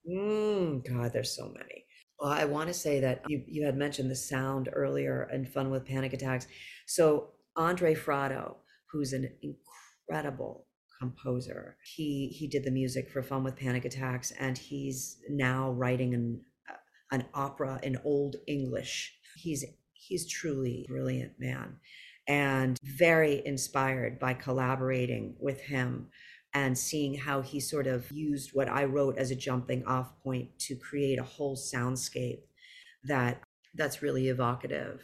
Mm, 0.09 0.87
God, 0.87 1.13
there's 1.13 1.35
so 1.35 1.49
many. 1.49 1.87
Well, 2.21 2.31
I 2.31 2.45
want 2.45 2.69
to 2.69 2.75
say 2.75 3.01
that 3.01 3.23
you, 3.29 3.43
you 3.47 3.67
had 3.67 3.77
mentioned 3.77 4.11
the 4.11 4.17
sound 4.17 4.69
earlier 4.73 5.29
and 5.33 5.49
fun 5.49 5.71
with 5.71 5.85
panic 5.85 6.13
attacks. 6.13 6.47
So 6.87 7.31
Andre 7.57 7.95
Frado, 7.95 8.57
who's 8.91 9.13
an 9.13 9.29
incredible 9.43 10.67
composer. 11.01 11.77
He 11.83 12.29
he 12.29 12.47
did 12.47 12.65
the 12.65 12.71
music 12.71 13.11
for 13.11 13.23
Fun 13.23 13.45
with 13.45 13.57
Panic 13.57 13.85
Attacks, 13.85 14.33
and 14.33 14.57
he's 14.57 15.19
now 15.29 15.71
writing 15.71 16.15
an 16.15 16.41
an 17.13 17.27
opera 17.35 17.81
in 17.83 17.99
Old 18.05 18.37
English. 18.47 19.15
He's 19.37 19.65
he's 19.93 20.29
truly 20.29 20.85
brilliant 20.89 21.33
man, 21.39 21.77
and 22.29 22.79
very 22.83 23.43
inspired 23.47 24.19
by 24.19 24.35
collaborating 24.35 25.37
with 25.41 25.61
him 25.61 26.09
and 26.55 26.79
seeing 26.79 27.15
how 27.15 27.43
he 27.43 27.61
sort 27.61 27.87
of 27.87 28.11
used 28.11 28.51
what 28.55 28.69
I 28.69 28.85
wrote 28.85 29.19
as 29.19 29.31
a 29.31 29.37
jumping 29.37 29.85
off 29.85 30.19
point 30.23 30.59
to 30.61 30.75
create 30.75 31.19
a 31.19 31.23
whole 31.23 31.55
soundscape 31.55 32.41
that 33.05 33.43
that's 33.75 34.01
really 34.01 34.29
evocative. 34.29 35.03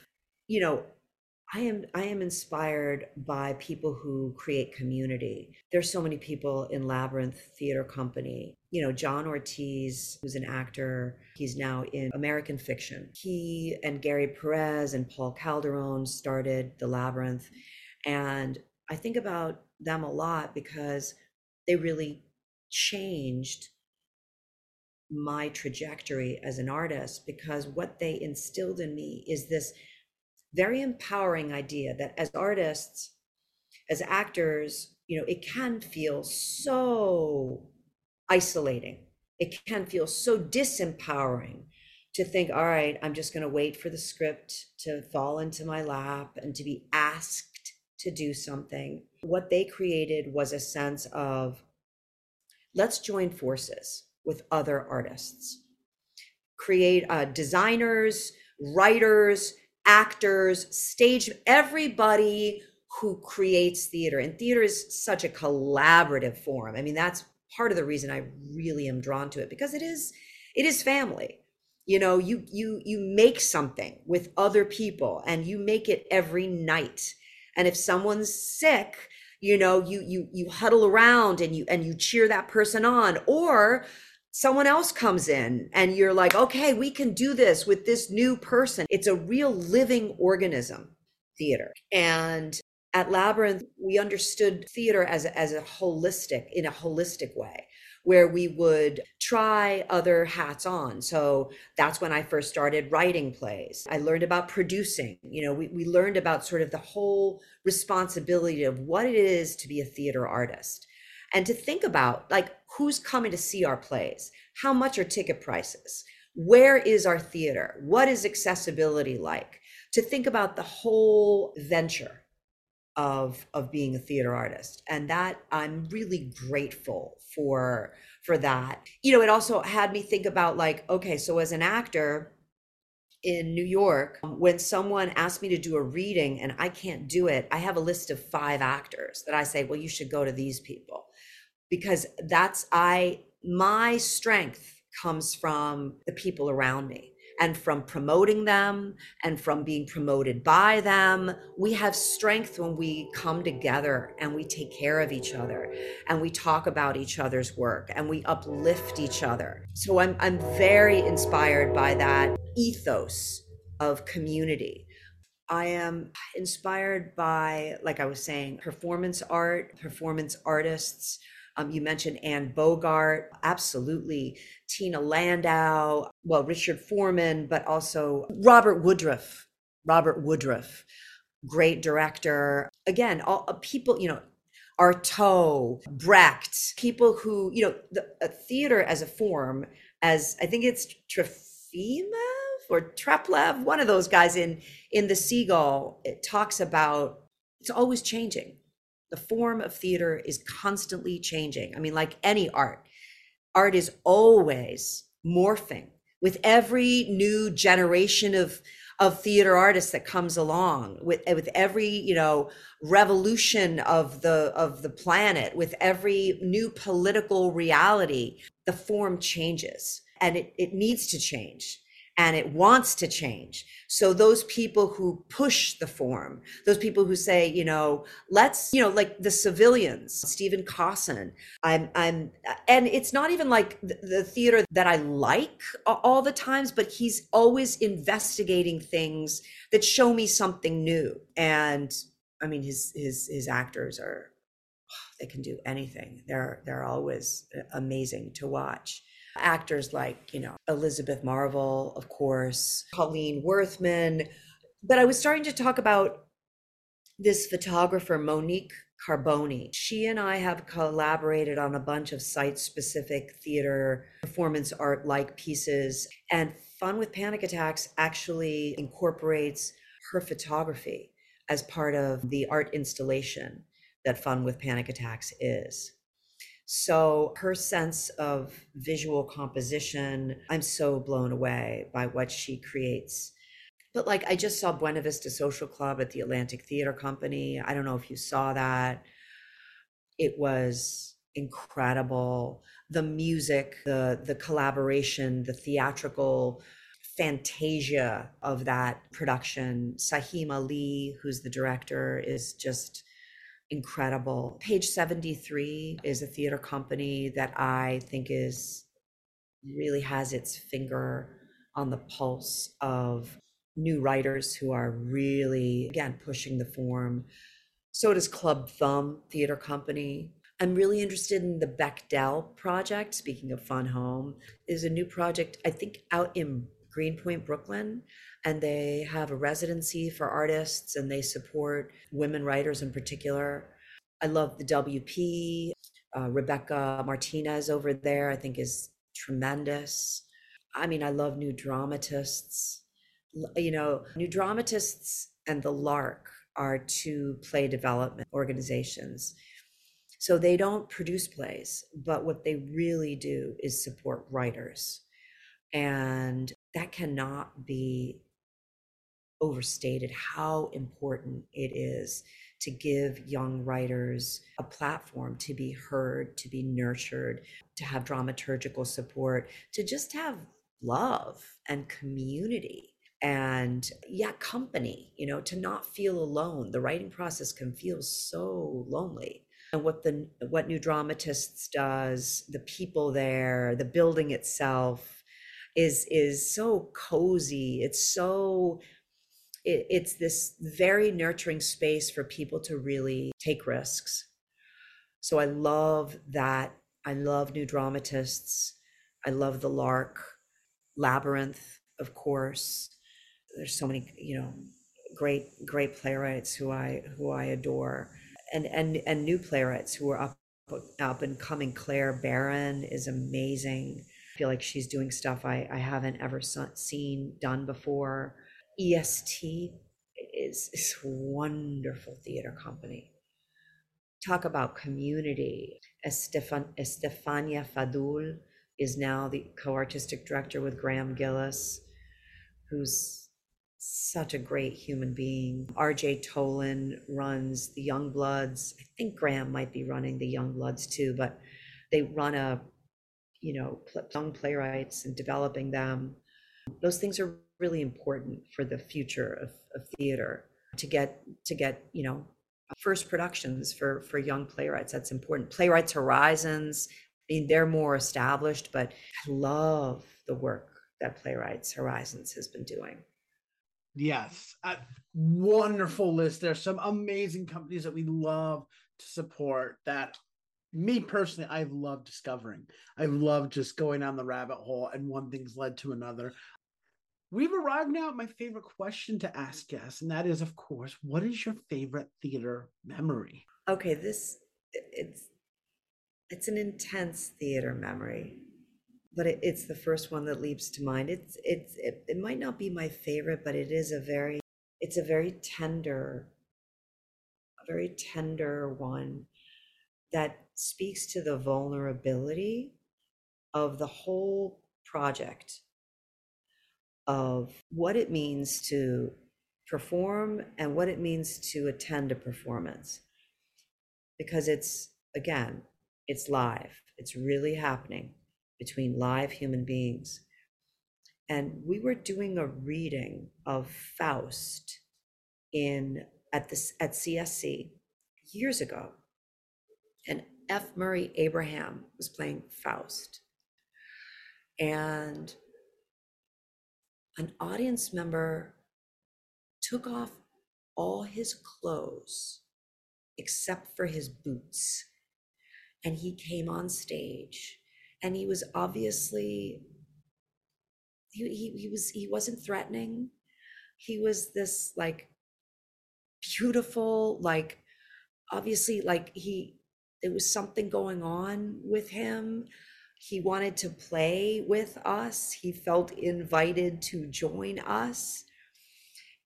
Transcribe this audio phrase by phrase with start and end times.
[0.48, 0.82] You know,
[1.54, 5.54] I am I am inspired by people who create community.
[5.70, 8.54] There's so many people in Labyrinth Theater Company.
[8.72, 13.10] You know, John Ortiz, who's an actor, he's now in American Fiction.
[13.14, 17.48] He and Gary Perez and Paul Calderon started the Labyrinth.
[18.04, 18.58] And
[18.90, 21.14] I think about them a lot because
[21.68, 22.24] they really
[22.70, 23.68] changed
[25.10, 29.72] my trajectory as an artist because what they instilled in me is this
[30.54, 33.12] very empowering idea that as artists,
[33.90, 37.68] as actors, you know, it can feel so
[38.32, 38.98] isolating.
[39.38, 41.64] It can feel so disempowering
[42.14, 45.66] to think, all right, I'm just going to wait for the script to fall into
[45.66, 49.02] my lap and to be asked to do something.
[49.20, 51.62] What they created was a sense of
[52.74, 55.64] let's join forces with other artists,
[56.56, 58.32] create uh, designers,
[58.74, 59.52] writers,
[59.86, 62.62] actors, stage, everybody
[63.00, 64.20] who creates theater.
[64.20, 66.76] And theater is such a collaborative form.
[66.76, 67.24] I mean, that's
[67.56, 70.12] part of the reason I really am drawn to it because it is
[70.54, 71.38] it is family.
[71.86, 76.46] You know, you you you make something with other people and you make it every
[76.46, 77.14] night.
[77.56, 79.08] And if someone's sick,
[79.40, 83.18] you know, you you you huddle around and you and you cheer that person on
[83.26, 83.84] or
[84.32, 88.36] someone else comes in and you're like, okay, we can do this with this new
[88.36, 88.86] person.
[88.88, 90.96] It's a real living organism,
[91.38, 91.72] theater.
[91.92, 92.58] And
[92.94, 97.66] at Labyrinth, we understood theater as a, as a holistic, in a holistic way,
[98.04, 101.00] where we would try other hats on.
[101.00, 103.86] So that's when I first started writing plays.
[103.90, 105.18] I learned about producing.
[105.22, 109.56] You know, we, we learned about sort of the whole responsibility of what it is
[109.56, 110.86] to be a theater artist
[111.34, 114.30] and to think about like who's coming to see our plays
[114.62, 119.60] how much are ticket prices where is our theater what is accessibility like
[119.92, 122.21] to think about the whole venture
[122.96, 124.82] of of being a theater artist.
[124.88, 128.86] And that i'm really grateful for for that.
[129.02, 132.32] You know it also had me think about like okay so as an actor
[133.22, 137.08] in New York, um, when someone asks me to do a reading and I can't
[137.08, 140.10] do it, I have a list of five actors that I say, well, you should
[140.10, 141.06] go to these people.
[141.70, 147.11] Because that's I my strength comes from the people around me
[147.42, 151.34] and from promoting them and from being promoted by them.
[151.58, 155.74] We have strength when we come together and we take care of each other
[156.06, 159.66] and we talk about each other's work and we uplift each other.
[159.74, 163.42] So I'm, I'm very inspired by that ethos
[163.80, 164.86] of community.
[165.48, 171.18] I am inspired by, like I was saying, performance art, performance artists
[171.56, 174.38] um, you mentioned Anne Bogart, absolutely.
[174.68, 179.48] Tina Landau, well, Richard Foreman, but also Robert Woodruff.
[179.84, 180.84] Robert Woodruff,
[181.46, 182.70] great director.
[182.86, 184.22] Again, all uh, people, you know,
[184.80, 189.66] Artaud, Brecht, people who, you know, the theater as a form,
[190.00, 196.00] as I think it's Trofimov or Treplev, one of those guys in in the Seagull,
[196.04, 197.20] it talks about
[197.60, 198.56] it's always changing
[199.12, 201.76] the form of theater is constantly changing.
[201.76, 202.84] I mean, like any art,
[203.54, 205.88] art is always morphing.
[206.22, 208.60] With every new generation of
[208.98, 212.50] of theater artists that comes along with with every you know
[212.82, 220.02] revolution of the of the planet with every new political reality the form changes.
[220.20, 221.81] And it, it needs to change
[222.18, 223.64] and it wants to change.
[223.88, 228.82] So those people who push the form, those people who say, you know, let's, you
[228.82, 232.30] know, like the civilians, Steven Cosson, I'm, I'm,
[232.68, 236.92] and it's not even like the, the theater that I like all the times, but
[236.92, 241.18] he's always investigating things that show me something new.
[241.36, 241.92] And
[242.42, 244.32] I mean, his, his, his actors are,
[245.18, 246.22] they can do anything.
[246.26, 249.02] They're, they're always uh, amazing to watch
[249.36, 254.28] actors like, you know, Elizabeth Marvel, of course, Colleen Werthmann.
[254.82, 256.26] But I was starting to talk about
[257.18, 258.72] this photographer, Monique
[259.06, 259.70] Carboni.
[259.72, 265.36] She and I have collaborated on a bunch of site specific theater performance art like
[265.36, 266.08] pieces.
[266.30, 269.72] And Fun with Panic Attacks actually incorporates
[270.10, 271.12] her photography
[271.48, 273.62] as part of the art installation
[274.04, 275.92] that Fun with Panic Attacks is.
[276.74, 283.32] So her sense of visual composition, I'm so blown away by what she creates.
[283.92, 287.60] But like I just saw Buena Vista Social Club at the Atlantic Theater Company.
[287.62, 289.04] I don't know if you saw that.
[290.16, 292.62] It was incredible.
[292.88, 296.62] The music, the the collaboration, the theatrical
[297.18, 299.96] fantasia of that production.
[299.98, 303.04] Saheem Ali, who's the director, is just
[303.72, 304.58] incredible.
[304.60, 308.84] Page 73 is a theater company that I think is
[309.64, 311.38] really has its finger
[311.74, 313.38] on the pulse of
[313.74, 317.24] new writers who are really, again, pushing the form.
[317.92, 320.34] So does Clubbed Thumb Theater Company.
[320.60, 323.14] I'm really interested in the Bechdel project.
[323.14, 324.34] Speaking of Fun Home,
[324.68, 328.02] is a new project, I think, out in Greenpoint, Brooklyn,
[328.44, 333.68] and they have a residency for artists and they support women writers in particular.
[334.22, 335.72] I love the WP.
[336.16, 340.22] Uh, Rebecca Martinez over there, I think, is tremendous.
[340.74, 342.82] I mean, I love new dramatists.
[343.56, 349.34] You know, new dramatists and the Lark are two play development organizations.
[350.18, 355.00] So they don't produce plays, but what they really do is support writers.
[355.72, 358.20] And that cannot be
[359.42, 362.24] overstated how important it is
[362.60, 367.42] to give young writers a platform to be heard, to be nurtured,
[367.76, 370.36] to have dramaturgical support, to just have
[370.80, 372.88] love and community
[373.22, 376.70] and yeah company you know to not feel alone.
[376.70, 379.44] The writing process can feel so lonely.
[379.72, 385.22] And what the what new dramatists does the people there the building itself
[385.76, 387.82] is is so cozy.
[387.82, 388.80] It's so
[389.64, 394.28] it, it's this very nurturing space for people to really take risks.
[395.20, 396.74] So I love that.
[397.06, 398.74] I love new dramatists.
[399.26, 400.18] I love the Lark,
[400.96, 402.90] Labyrinth, of course.
[403.56, 404.52] There's so many, you know,
[405.16, 408.10] great, great playwrights who I who I adore,
[408.52, 410.36] and and and new playwrights who are up
[411.00, 411.72] up and coming.
[411.72, 414.04] Claire Barron is amazing.
[414.04, 418.34] I feel like she's doing stuff I I haven't ever seen done before.
[418.80, 419.72] EST
[420.34, 423.10] is this wonderful theater company.
[424.26, 425.80] Talk about community.
[426.06, 428.36] Estefan, Estefania Fadul
[428.78, 431.80] is now the co-artistic director with Graeme Gillis,
[432.70, 433.28] who's
[433.78, 435.68] such a great human being.
[435.74, 438.74] RJ Tolan runs the Young Bloods.
[438.80, 441.38] I think Graeme might be running the Young Bloods too, but
[441.90, 442.60] they run a,
[443.40, 443.80] you know,
[444.14, 446.14] young playwrights and developing them.
[446.80, 450.44] Those things are really important for the future of, of theater.
[450.78, 452.24] To get to get you know
[452.78, 455.50] first productions for for young playwrights that's important.
[455.50, 460.70] Playwrights horizons i mean they're more established but i love the work
[461.00, 462.96] that playwrights horizons has been doing.
[463.94, 464.78] Yes a
[465.14, 466.40] wonderful list.
[466.40, 468.66] There's some amazing companies that we love
[468.98, 470.16] to support that
[470.72, 472.62] me personally i've loved discovering.
[472.96, 476.32] I've loved just going down the rabbit hole and one thing's led to another
[477.32, 480.94] We've arrived now at my favorite question to ask guests, and that is, of course,
[481.02, 483.46] what is your favorite theater memory?
[483.66, 484.36] Okay, this
[484.74, 485.22] it's
[486.28, 488.36] it's an intense theater memory,
[489.16, 491.08] but it, it's the first one that leaps to mind.
[491.08, 494.40] It's it's it, it might not be my favorite, but it is a very
[494.82, 496.28] it's a very tender,
[497.62, 499.24] a very tender one
[500.12, 502.74] that speaks to the vulnerability
[503.54, 505.62] of the whole project
[507.06, 509.12] of what it means to
[509.68, 513.00] perform and what it means to attend a performance.
[514.18, 515.62] Because it's, again,
[516.08, 518.14] it's live, it's really happening
[518.58, 520.20] between live human beings.
[521.28, 524.80] And we were doing a reading of Faust
[525.52, 527.70] in at this at CSC
[528.32, 528.90] years ago.
[530.06, 530.76] And F.
[530.76, 533.20] Murray Abraham was playing Faust.
[534.58, 535.34] And
[537.18, 538.54] an audience member
[539.60, 540.10] took off
[540.76, 542.40] all his clothes
[543.18, 544.86] except for his boots.
[545.84, 547.58] And he came on stage
[548.02, 549.62] and he was obviously
[551.10, 553.10] he, he, he was he wasn't threatening
[553.76, 555.08] he was this like
[556.36, 557.58] beautiful like
[558.30, 559.56] obviously like he
[560.02, 562.44] there was something going on with him
[563.08, 565.32] he wanted to play with us.
[565.32, 568.22] He felt invited to join us.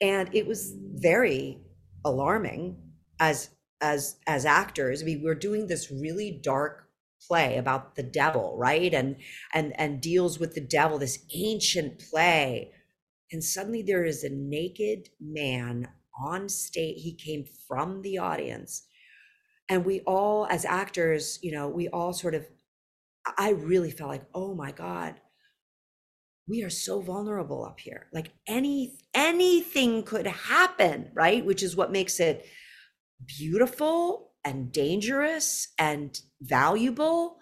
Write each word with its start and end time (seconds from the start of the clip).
And 0.00 0.34
it 0.34 0.46
was 0.46 0.74
very 0.94 1.60
alarming 2.02 2.78
as 3.20 3.50
as 3.82 4.16
as 4.26 4.46
actors. 4.46 5.02
I 5.02 5.04
mean 5.04 5.18
we 5.18 5.24
we're 5.26 5.34
doing 5.34 5.66
this 5.66 5.90
really 5.90 6.40
dark 6.42 6.88
play 7.28 7.58
about 7.58 7.96
the 7.96 8.02
devil 8.02 8.56
right? 8.56 8.94
And 8.94 9.16
and 9.52 9.78
and 9.78 10.00
deals 10.00 10.38
with 10.38 10.54
the 10.54 10.62
devil 10.62 10.98
this 10.98 11.26
ancient 11.34 11.98
play. 12.10 12.72
And 13.30 13.44
suddenly 13.44 13.82
there 13.82 14.04
is 14.04 14.24
a 14.24 14.30
naked 14.30 15.10
man 15.20 15.88
on 16.18 16.48
stage. 16.48 17.02
He 17.02 17.12
came 17.12 17.44
from 17.68 18.00
the 18.00 18.16
audience. 18.16 18.86
And 19.68 19.84
we 19.84 20.00
all 20.06 20.46
as 20.46 20.64
actors 20.64 21.38
you 21.42 21.52
know 21.52 21.68
we 21.68 21.88
all 21.88 22.14
sort 22.14 22.34
of 22.34 22.46
i 23.38 23.50
really 23.50 23.90
felt 23.90 24.10
like 24.10 24.26
oh 24.34 24.54
my 24.54 24.72
god 24.72 25.14
we 26.48 26.62
are 26.62 26.70
so 26.70 27.00
vulnerable 27.00 27.64
up 27.64 27.80
here. 27.80 28.06
Like 28.12 28.30
any 28.46 28.98
anything 29.14 30.02
could 30.02 30.26
happen 30.26 31.10
right? 31.14 31.44
Which 31.44 31.62
is 31.62 31.76
what 31.76 31.92
makes 31.92 32.20
it 32.20 32.46
beautiful 33.38 34.32
and 34.44 34.70
dangerous 34.70 35.68
and 35.78 36.18
valuable. 36.40 37.38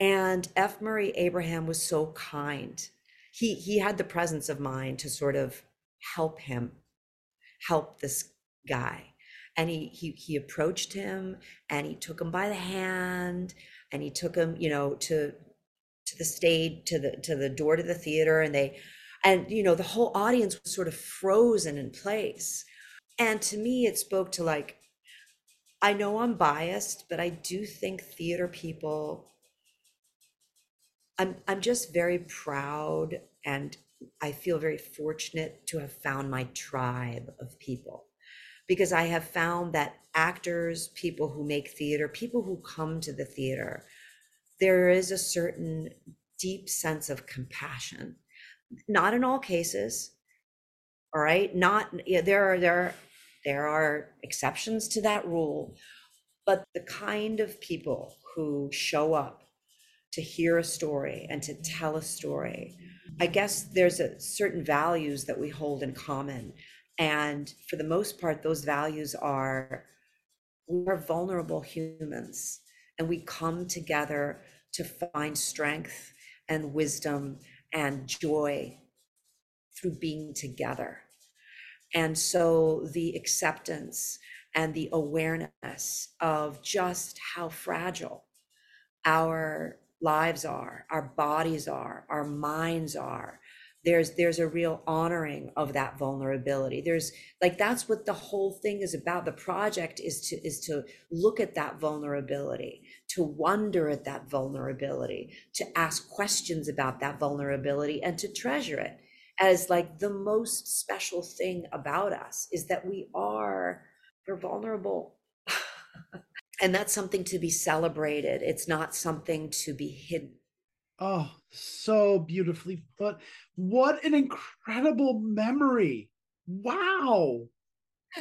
And 0.00 0.48
f. 0.56 0.80
Murray 0.80 1.10
abraham 1.10 1.66
was 1.66 1.80
so 1.82 2.12
kind. 2.12 2.88
He 3.32 3.54
he 3.54 3.78
had 3.78 3.98
the 3.98 4.04
presence 4.04 4.48
of 4.48 4.58
mind 4.60 4.98
to 5.00 5.10
sort 5.10 5.36
of 5.36 5.62
help 6.14 6.40
him 6.40 6.72
help 7.68 8.00
this 8.00 8.32
guy. 8.68 9.14
And 9.56 9.70
he 9.70 9.86
he 9.88 10.10
he 10.12 10.36
approached 10.36 10.92
him 10.92 11.36
and 11.70 11.86
he 11.86 11.94
took 11.94 12.20
him 12.20 12.30
by 12.30 12.48
the 12.48 12.54
hand 12.54 13.54
and 13.92 14.02
he 14.02 14.10
took 14.10 14.34
him 14.34 14.56
you 14.58 14.68
know 14.68 14.94
to 14.94 15.32
to 16.06 16.16
the 16.18 16.24
stage 16.24 16.84
to 16.86 16.98
the 16.98 17.16
to 17.22 17.36
the 17.36 17.48
door 17.48 17.76
to 17.76 17.82
the 17.82 17.94
theater 17.94 18.40
and 18.40 18.54
they 18.54 18.78
and 19.24 19.50
you 19.50 19.62
know 19.62 19.74
the 19.74 19.82
whole 19.82 20.12
audience 20.14 20.60
was 20.62 20.74
sort 20.74 20.88
of 20.88 20.94
frozen 20.94 21.76
in 21.76 21.90
place. 21.90 22.64
And 23.18 23.42
to 23.42 23.56
me 23.58 23.86
it 23.86 23.98
spoke 23.98 24.30
to 24.32 24.44
like 24.44 24.76
i 25.82 25.92
know 25.92 26.20
i'm 26.20 26.34
biased 26.34 27.06
but 27.10 27.18
i 27.18 27.28
do 27.28 27.64
think 27.66 28.00
theater 28.00 28.46
people 28.46 29.32
i'm 31.18 31.36
i'm 31.48 31.60
just 31.60 31.92
very 31.92 32.20
proud 32.20 33.20
and 33.44 33.76
I 34.20 34.32
feel 34.32 34.58
very 34.58 34.78
fortunate 34.78 35.66
to 35.68 35.78
have 35.78 35.92
found 35.92 36.30
my 36.30 36.44
tribe 36.54 37.32
of 37.40 37.58
people 37.58 38.07
because 38.68 38.92
I 38.92 39.04
have 39.04 39.24
found 39.24 39.72
that 39.72 39.96
actors, 40.14 40.88
people 40.88 41.28
who 41.30 41.46
make 41.46 41.70
theater, 41.70 42.08
people 42.08 42.42
who 42.42 42.62
come 42.62 43.00
to 43.00 43.12
the 43.12 43.24
theater, 43.24 43.84
there 44.60 44.90
is 44.90 45.10
a 45.10 45.18
certain 45.18 45.90
deep 46.38 46.68
sense 46.68 47.10
of 47.10 47.26
compassion. 47.26 48.16
Not 48.88 49.14
in 49.14 49.24
all 49.24 49.38
cases, 49.40 50.12
all 51.14 51.22
right. 51.22 51.54
Not 51.54 51.88
yeah, 52.06 52.20
there 52.20 52.52
are 52.52 52.58
there 52.58 52.94
there 53.44 53.66
are 53.66 54.10
exceptions 54.22 54.88
to 54.88 55.02
that 55.02 55.26
rule, 55.26 55.74
but 56.46 56.64
the 56.74 56.80
kind 56.80 57.40
of 57.40 57.60
people 57.60 58.16
who 58.34 58.68
show 58.72 59.14
up 59.14 59.42
to 60.12 60.20
hear 60.22 60.58
a 60.58 60.64
story 60.64 61.26
and 61.30 61.42
to 61.42 61.54
tell 61.62 61.96
a 61.96 62.02
story 62.02 62.76
I 63.20 63.26
guess 63.26 63.64
there's 63.64 64.00
a 64.00 64.20
certain 64.20 64.64
values 64.64 65.24
that 65.24 65.38
we 65.38 65.48
hold 65.48 65.82
in 65.82 65.92
common. 65.92 66.52
And 66.98 67.52
for 67.68 67.76
the 67.76 67.84
most 67.84 68.20
part, 68.20 68.42
those 68.42 68.64
values 68.64 69.14
are 69.14 69.84
we're 70.66 70.96
vulnerable 70.96 71.60
humans 71.60 72.60
and 72.98 73.08
we 73.08 73.20
come 73.20 73.66
together 73.66 74.40
to 74.72 74.84
find 74.84 75.36
strength 75.36 76.12
and 76.48 76.74
wisdom 76.74 77.38
and 77.72 78.06
joy 78.06 78.78
through 79.76 79.98
being 79.98 80.34
together. 80.34 80.98
And 81.94 82.18
so 82.18 82.86
the 82.92 83.14
acceptance 83.14 84.18
and 84.54 84.74
the 84.74 84.88
awareness 84.92 86.08
of 86.20 86.62
just 86.62 87.18
how 87.34 87.48
fragile 87.48 88.24
our 89.04 89.78
lives 90.00 90.44
are, 90.44 90.86
our 90.90 91.12
bodies 91.16 91.68
are, 91.68 92.04
our 92.08 92.24
minds 92.24 92.96
are. 92.96 93.40
There's 93.84 94.12
there's 94.16 94.38
a 94.38 94.48
real 94.48 94.82
honoring 94.86 95.50
of 95.56 95.72
that 95.72 95.98
vulnerability. 95.98 96.80
There's 96.80 97.12
like 97.40 97.58
that's 97.58 97.88
what 97.88 98.06
the 98.06 98.12
whole 98.12 98.52
thing 98.52 98.80
is 98.82 98.94
about. 98.94 99.24
The 99.24 99.32
project 99.32 100.00
is 100.00 100.20
to 100.28 100.36
is 100.36 100.60
to 100.66 100.84
look 101.10 101.38
at 101.40 101.54
that 101.54 101.78
vulnerability, 101.78 102.82
to 103.10 103.22
wonder 103.22 103.88
at 103.88 104.04
that 104.04 104.28
vulnerability, 104.28 105.32
to 105.54 105.78
ask 105.78 106.08
questions 106.10 106.68
about 106.68 107.00
that 107.00 107.20
vulnerability 107.20 108.02
and 108.02 108.18
to 108.18 108.32
treasure 108.32 108.78
it 108.78 108.98
as 109.38 109.70
like 109.70 109.98
the 109.98 110.10
most 110.10 110.80
special 110.80 111.22
thing 111.22 111.64
about 111.72 112.12
us 112.12 112.48
is 112.52 112.66
that 112.66 112.86
we 112.86 113.08
are 113.14 113.82
we're 114.26 114.36
vulnerable 114.36 115.14
and 116.60 116.74
that's 116.74 116.92
something 116.92 117.24
to 117.24 117.38
be 117.38 117.50
celebrated 117.50 118.42
it's 118.42 118.68
not 118.68 118.94
something 118.94 119.48
to 119.50 119.72
be 119.72 119.88
hidden 119.88 120.34
oh 120.98 121.30
so 121.50 122.18
beautifully 122.18 122.84
put. 122.98 123.18
What 123.56 124.04
an 124.04 124.14
incredible 124.14 125.20
memory. 125.20 126.10
Wow. 126.46 127.48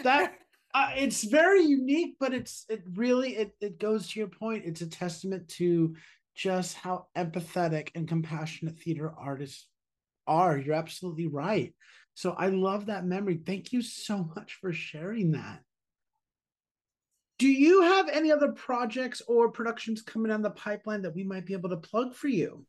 That 0.04 0.36
uh, 0.74 0.92
it's 0.96 1.24
very 1.24 1.64
unique 1.64 2.16
but 2.20 2.34
it's 2.34 2.66
it 2.70 2.84
really 2.94 3.36
it, 3.36 3.56
it 3.62 3.80
goes 3.80 4.10
to 4.10 4.20
your 4.20 4.30
point. 4.30 4.66
It's 4.66 4.82
a 4.82 4.88
testament 4.88 5.48
to 5.50 5.96
just 6.36 6.76
how 6.76 7.08
empathetic 7.18 7.90
and 7.96 8.08
compassionate 8.08 8.80
theater 8.80 9.14
artists 9.18 9.68
are. 10.28 10.58
You're 10.58 10.76
absolutely 10.76 11.28
right. 11.28 11.74
So 12.14 12.32
i 12.32 12.48
love 12.48 12.88
that 12.88 13.06
memory. 13.06 13.40
Thank 13.46 13.74
you 13.74 13.82
so 13.82 14.30
much 14.36 14.58
for 14.60 14.74
sharing 14.74 15.32
that 15.32 15.62
do 17.38 17.48
you 17.48 17.82
have 17.82 18.10
any 18.10 18.32
other 18.32 18.52
projects 18.52 19.22
or 19.28 19.52
productions 19.52 20.02
coming 20.02 20.30
down 20.30 20.42
the 20.42 20.50
pipeline 20.52 21.04
that 21.04 21.16
we 21.16 21.24
might 21.24 21.46
be 21.46 21.54
able 21.54 21.70
to 21.70 21.78
plug 21.78 22.16
for 22.16 22.28
you? 22.28 22.66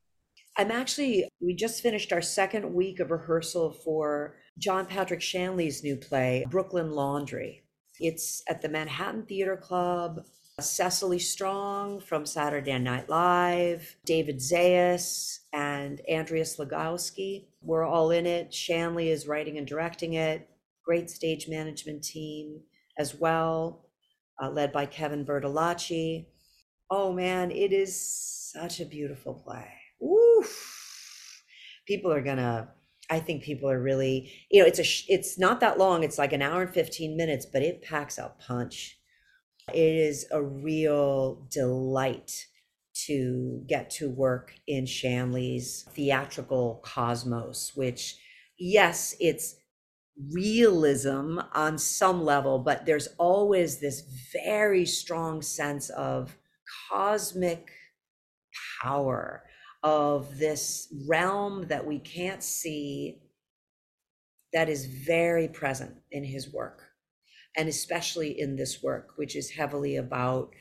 I'm 0.58 0.70
actually, 0.70 1.28
we 1.40 1.54
just 1.54 1.82
finished 1.82 2.12
our 2.12 2.20
second 2.20 2.74
week 2.74 3.00
of 3.00 3.10
rehearsal 3.10 3.72
for 3.72 4.36
John 4.58 4.86
Patrick 4.86 5.22
Shanley's 5.22 5.82
new 5.82 5.96
play, 5.96 6.44
Brooklyn 6.50 6.90
Laundry. 6.90 7.62
It's 8.00 8.42
at 8.48 8.60
the 8.60 8.68
Manhattan 8.68 9.24
Theater 9.24 9.56
Club. 9.56 10.24
Cecily 10.60 11.20
Strong 11.20 12.00
from 12.00 12.26
Saturday 12.26 12.76
Night 12.80 13.08
Live, 13.08 13.94
David 14.04 14.38
Zayas, 14.38 15.38
and 15.52 16.00
Andrea 16.08 16.42
Syglowski. 16.42 17.44
We're 17.62 17.84
all 17.84 18.10
in 18.10 18.26
it. 18.26 18.52
Shanley 18.52 19.10
is 19.10 19.28
writing 19.28 19.56
and 19.56 19.66
directing 19.68 20.14
it. 20.14 20.50
Great 20.84 21.10
stage 21.10 21.46
management 21.48 22.02
team 22.02 22.60
as 22.98 23.14
well 23.14 23.87
uh, 24.42 24.50
led 24.50 24.72
by 24.72 24.86
Kevin 24.86 25.24
Bertolacci. 25.24 26.26
Oh 26.90 27.12
man, 27.12 27.50
it 27.50 27.72
is 27.72 27.98
such 28.52 28.80
a 28.80 28.86
beautiful 28.86 29.34
play. 29.34 29.68
Oof. 30.02 31.42
People 31.86 32.12
are 32.12 32.22
gonna. 32.22 32.70
I 33.10 33.20
think 33.20 33.42
people 33.42 33.70
are 33.70 33.80
really. 33.80 34.32
You 34.50 34.62
know, 34.62 34.66
it's 34.66 34.78
a. 34.78 35.12
It's 35.12 35.38
not 35.38 35.60
that 35.60 35.78
long. 35.78 36.02
It's 36.02 36.18
like 36.18 36.32
an 36.32 36.42
hour 36.42 36.62
and 36.62 36.72
fifteen 36.72 37.16
minutes, 37.16 37.46
but 37.46 37.62
it 37.62 37.82
packs 37.82 38.18
a 38.18 38.32
punch. 38.40 38.98
It 39.72 39.96
is 39.96 40.26
a 40.30 40.42
real 40.42 41.46
delight 41.50 42.46
to 43.06 43.62
get 43.66 43.90
to 43.90 44.08
work 44.08 44.54
in 44.66 44.86
Shanley's 44.86 45.86
theatrical 45.90 46.80
cosmos, 46.82 47.72
which, 47.74 48.16
yes, 48.58 49.14
it's 49.20 49.56
realism 50.32 51.38
on 51.52 51.78
some 51.78 52.24
level, 52.24 52.58
but 52.58 52.86
there's 52.86 53.08
always 53.18 53.78
this 53.78 54.02
very 54.32 54.84
strong 54.84 55.42
sense 55.42 55.90
of 55.90 56.36
cosmic 56.90 57.70
power 58.82 59.44
of 59.82 60.38
this 60.38 60.92
realm 61.06 61.66
that 61.68 61.86
we 61.86 61.98
can't 61.98 62.42
see 62.42 63.20
that 64.52 64.68
is 64.68 64.86
very 64.86 65.48
present 65.48 65.94
in 66.10 66.24
his 66.24 66.52
work 66.52 66.82
and 67.56 67.68
especially 67.68 68.40
in 68.40 68.56
this 68.56 68.82
work 68.82 69.10
which 69.16 69.36
is 69.36 69.50
heavily 69.50 69.96
about 69.96 70.52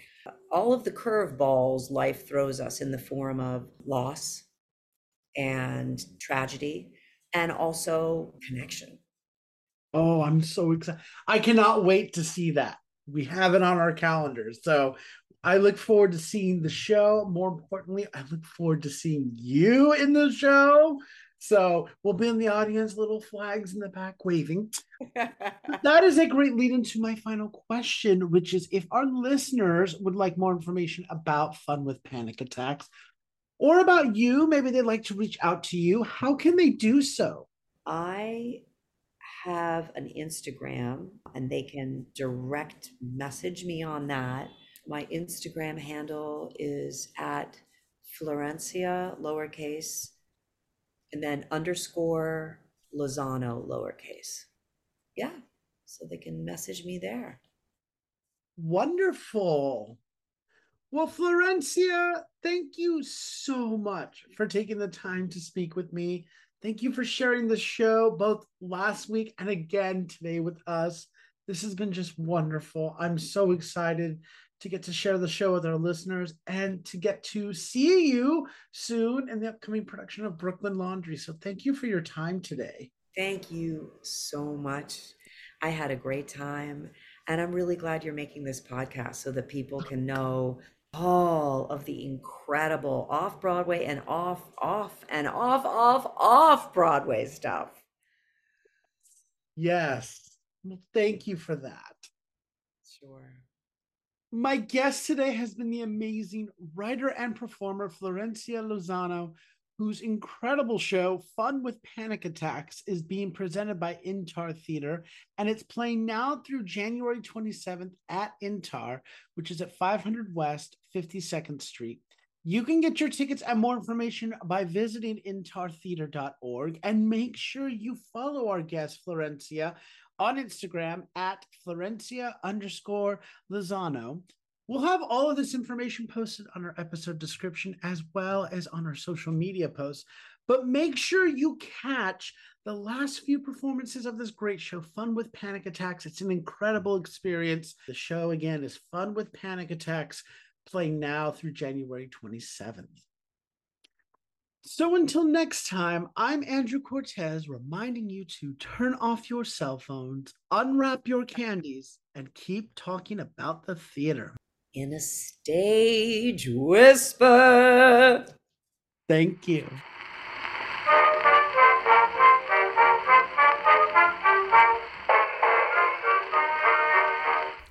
all 0.51 0.73
of 0.73 0.83
the 0.83 0.91
curveballs 0.91 1.89
life 1.89 2.27
throws 2.27 2.59
us 2.59 2.81
in 2.81 2.91
the 2.91 2.97
form 2.97 3.39
of 3.39 3.67
loss 3.85 4.43
and 5.35 6.05
tragedy 6.19 6.91
and 7.33 7.51
also 7.51 8.33
connection 8.47 8.96
Oh, 9.93 10.21
I'm 10.21 10.41
so 10.41 10.71
excited. 10.71 11.01
I 11.27 11.39
cannot 11.39 11.85
wait 11.85 12.13
to 12.13 12.23
see 12.23 12.51
that. 12.51 12.77
We 13.07 13.25
have 13.25 13.53
it 13.53 13.63
on 13.63 13.77
our 13.77 13.93
calendars. 13.93 14.59
So 14.61 14.97
I 15.43 15.57
look 15.57 15.77
forward 15.77 16.11
to 16.11 16.19
seeing 16.19 16.61
the 16.61 16.69
show. 16.69 17.25
More 17.29 17.49
importantly, 17.49 18.05
I 18.13 18.23
look 18.29 18.45
forward 18.45 18.83
to 18.83 18.89
seeing 18.89 19.31
you 19.35 19.93
in 19.93 20.13
the 20.13 20.31
show. 20.31 20.99
So 21.39 21.87
we'll 22.03 22.13
be 22.13 22.27
in 22.27 22.39
the 22.39 22.47
audience, 22.47 22.97
little 22.97 23.21
flags 23.21 23.73
in 23.73 23.79
the 23.79 23.89
back 23.89 24.25
waving. 24.25 24.73
that 25.15 26.03
is 26.03 26.17
a 26.17 26.25
great 26.25 26.55
lead 26.55 26.71
into 26.71 26.99
my 26.99 27.15
final 27.15 27.49
question, 27.49 28.31
which 28.31 28.53
is 28.53 28.67
if 28.71 28.87
our 28.91 29.05
listeners 29.05 29.95
would 29.99 30.15
like 30.15 30.37
more 30.37 30.53
information 30.53 31.05
about 31.09 31.55
Fun 31.57 31.85
with 31.85 32.03
Panic 32.03 32.41
Attacks 32.41 32.89
or 33.59 33.79
about 33.79 34.15
you, 34.15 34.47
maybe 34.47 34.71
they'd 34.71 34.81
like 34.81 35.03
to 35.05 35.15
reach 35.15 35.37
out 35.41 35.63
to 35.65 35.77
you, 35.77 36.03
how 36.03 36.35
can 36.35 36.55
they 36.55 36.71
do 36.71 37.01
so? 37.01 37.47
I 37.85 38.63
have 39.43 39.91
an 39.95 40.09
Instagram 40.17 41.09
and 41.35 41.49
they 41.49 41.63
can 41.63 42.05
direct 42.15 42.89
message 43.01 43.65
me 43.65 43.83
on 43.83 44.07
that. 44.07 44.47
My 44.87 45.05
Instagram 45.13 45.77
handle 45.77 46.53
is 46.57 47.09
at 47.17 47.59
Florencia 48.19 49.19
lowercase 49.21 50.09
and 51.11 51.21
then 51.23 51.45
underscore 51.51 52.59
Lozano 52.97 53.67
lowercase. 53.67 54.45
Yeah. 55.15 55.31
So 55.85 56.05
they 56.09 56.17
can 56.17 56.43
message 56.43 56.83
me 56.85 56.99
there. 57.01 57.41
Wonderful. 58.57 59.99
Well, 60.91 61.07
Florencia, 61.07 62.23
thank 62.41 62.77
you 62.77 63.03
so 63.03 63.77
much 63.77 64.25
for 64.35 64.47
taking 64.47 64.79
the 64.79 64.87
time 64.87 65.29
to 65.29 65.39
speak 65.39 65.75
with 65.75 65.91
me. 65.93 66.27
Thank 66.63 66.81
you 66.81 66.91
for 66.91 67.05
sharing 67.05 67.47
the 67.47 67.57
show 67.57 68.11
both 68.11 68.45
last 68.61 69.09
week 69.09 69.33
and 69.37 69.47
again 69.47 70.07
today 70.07 70.39
with 70.39 70.59
us. 70.65 71.07
This 71.47 71.61
has 71.61 71.75
been 71.75 71.91
just 71.91 72.17
wonderful. 72.17 72.95
I'm 72.99 73.19
so 73.19 73.51
excited 73.51 74.19
to 74.61 74.69
get 74.69 74.83
to 74.83 74.93
share 74.93 75.19
the 75.19 75.27
show 75.27 75.53
with 75.53 75.67
our 75.67 75.75
listeners 75.75 76.33
and 76.47 76.83
to 76.85 76.97
get 76.97 77.23
to 77.23 77.53
see 77.53 78.07
you 78.07 78.47
soon 78.71 79.29
in 79.29 79.39
the 79.39 79.49
upcoming 79.49 79.85
production 79.85 80.25
of 80.25 80.37
Brooklyn 80.37 80.77
Laundry. 80.77 81.15
So 81.15 81.33
thank 81.41 81.63
you 81.63 81.75
for 81.75 81.85
your 81.85 82.01
time 82.01 82.41
today. 82.41 82.89
Thank 83.15 83.51
you 83.51 83.91
so 84.01 84.55
much. 84.55 84.99
I 85.61 85.69
had 85.69 85.91
a 85.91 85.95
great 85.95 86.27
time. 86.27 86.89
And 87.27 87.39
I'm 87.39 87.51
really 87.51 87.75
glad 87.75 88.03
you're 88.03 88.13
making 88.13 88.43
this 88.43 88.61
podcast 88.61 89.15
so 89.15 89.31
that 89.31 89.47
people 89.47 89.81
can 89.81 90.05
know 90.05 90.59
all 90.99 91.67
of 91.67 91.85
the 91.85 92.05
incredible 92.05 93.07
off 93.09 93.39
Broadway 93.39 93.85
and 93.85 94.01
off, 94.07 94.41
off, 94.57 95.05
and 95.09 95.27
off, 95.27 95.65
off, 95.65 96.11
off 96.17 96.73
Broadway 96.73 97.25
stuff. 97.25 97.69
Yes. 99.55 100.37
Well, 100.63 100.79
thank 100.93 101.27
you 101.27 101.35
for 101.35 101.55
that. 101.55 101.95
Sure. 102.99 103.31
My 104.31 104.57
guest 104.57 105.07
today 105.07 105.31
has 105.31 105.53
been 105.53 105.69
the 105.69 105.83
amazing 105.83 106.49
writer 106.75 107.07
and 107.07 107.35
performer 107.35 107.89
Florencia 107.89 108.61
Lozano, 108.61 109.33
whose 109.77 110.01
incredible 110.01 110.79
show, 110.79 111.23
Fun 111.35 111.63
with 111.63 111.81
Panic 111.83 112.25
Attacks, 112.25 112.81
is 112.87 113.01
being 113.01 113.31
presented 113.31 113.79
by 113.79 113.99
Intar 114.05 114.57
Theater. 114.57 115.05
And 115.37 115.47
it's 115.47 115.63
playing 115.63 116.05
now 116.05 116.41
through 116.45 116.63
January 116.63 117.21
27th 117.21 117.91
at 118.09 118.33
Intar, 118.41 119.01
which 119.35 119.51
is 119.51 119.61
at 119.61 119.75
500 119.77 120.33
West 120.33 120.77
52nd 120.95 121.61
Street. 121.61 122.01
You 122.43 122.63
can 122.63 122.79
get 122.79 122.99
your 122.99 123.09
tickets 123.09 123.41
and 123.41 123.59
more 123.59 123.75
information 123.75 124.33
by 124.45 124.63
visiting 124.63 125.19
intartheatre.org 125.27 126.79
and 126.81 127.09
make 127.09 127.35
sure 127.35 127.67
you 127.67 127.97
follow 128.13 128.47
our 128.47 128.61
guest, 128.61 129.01
Florencia, 129.05 129.75
on 130.17 130.37
Instagram 130.37 131.03
at 131.15 131.45
Florencia 131.65 132.33
underscore 132.43 133.19
Lozano. 133.51 134.21
We'll 134.67 134.81
have 134.81 135.01
all 135.01 135.29
of 135.29 135.37
this 135.37 135.55
information 135.55 136.07
posted 136.07 136.45
on 136.53 136.65
our 136.65 136.75
episode 136.77 137.19
description 137.19 137.77
as 137.83 138.03
well 138.13 138.49
as 138.51 138.67
on 138.67 138.85
our 138.85 138.95
social 138.95 139.31
media 139.31 139.69
posts. 139.69 140.03
But 140.45 140.67
make 140.67 140.97
sure 140.97 141.25
you 141.25 141.57
catch 141.81 142.33
the 142.65 142.73
last 142.73 143.21
few 143.21 143.39
performances 143.39 144.05
of 144.05 144.17
this 144.17 144.31
great 144.31 144.59
show, 144.59 144.81
Fun 144.81 145.15
with 145.15 145.31
Panic 145.31 145.67
Attacks. 145.67 146.05
It's 146.05 146.19
an 146.19 146.31
incredible 146.31 146.97
experience. 146.97 147.75
The 147.87 147.93
show, 147.93 148.31
again, 148.31 148.61
is 148.65 148.81
Fun 148.91 149.13
with 149.13 149.31
Panic 149.31 149.71
Attacks, 149.71 150.21
playing 150.65 150.99
now 150.99 151.31
through 151.31 151.53
January 151.53 152.09
27th. 152.21 152.87
So 154.63 154.95
until 154.95 155.23
next 155.23 155.69
time, 155.69 156.09
I'm 156.17 156.43
Andrew 156.43 156.81
Cortez 156.81 157.47
reminding 157.47 158.09
you 158.09 158.25
to 158.41 158.53
turn 158.55 158.95
off 158.95 159.29
your 159.29 159.45
cell 159.45 159.79
phones, 159.79 160.33
unwrap 160.51 161.07
your 161.07 161.23
candies, 161.23 161.99
and 162.15 162.33
keep 162.33 162.71
talking 162.75 163.21
about 163.21 163.65
the 163.65 163.75
theater 163.75 164.33
in 164.77 164.93
a 164.93 164.99
stage 164.99 166.47
whisper. 166.47 168.25
Thank 169.09 169.47
you. 169.47 169.67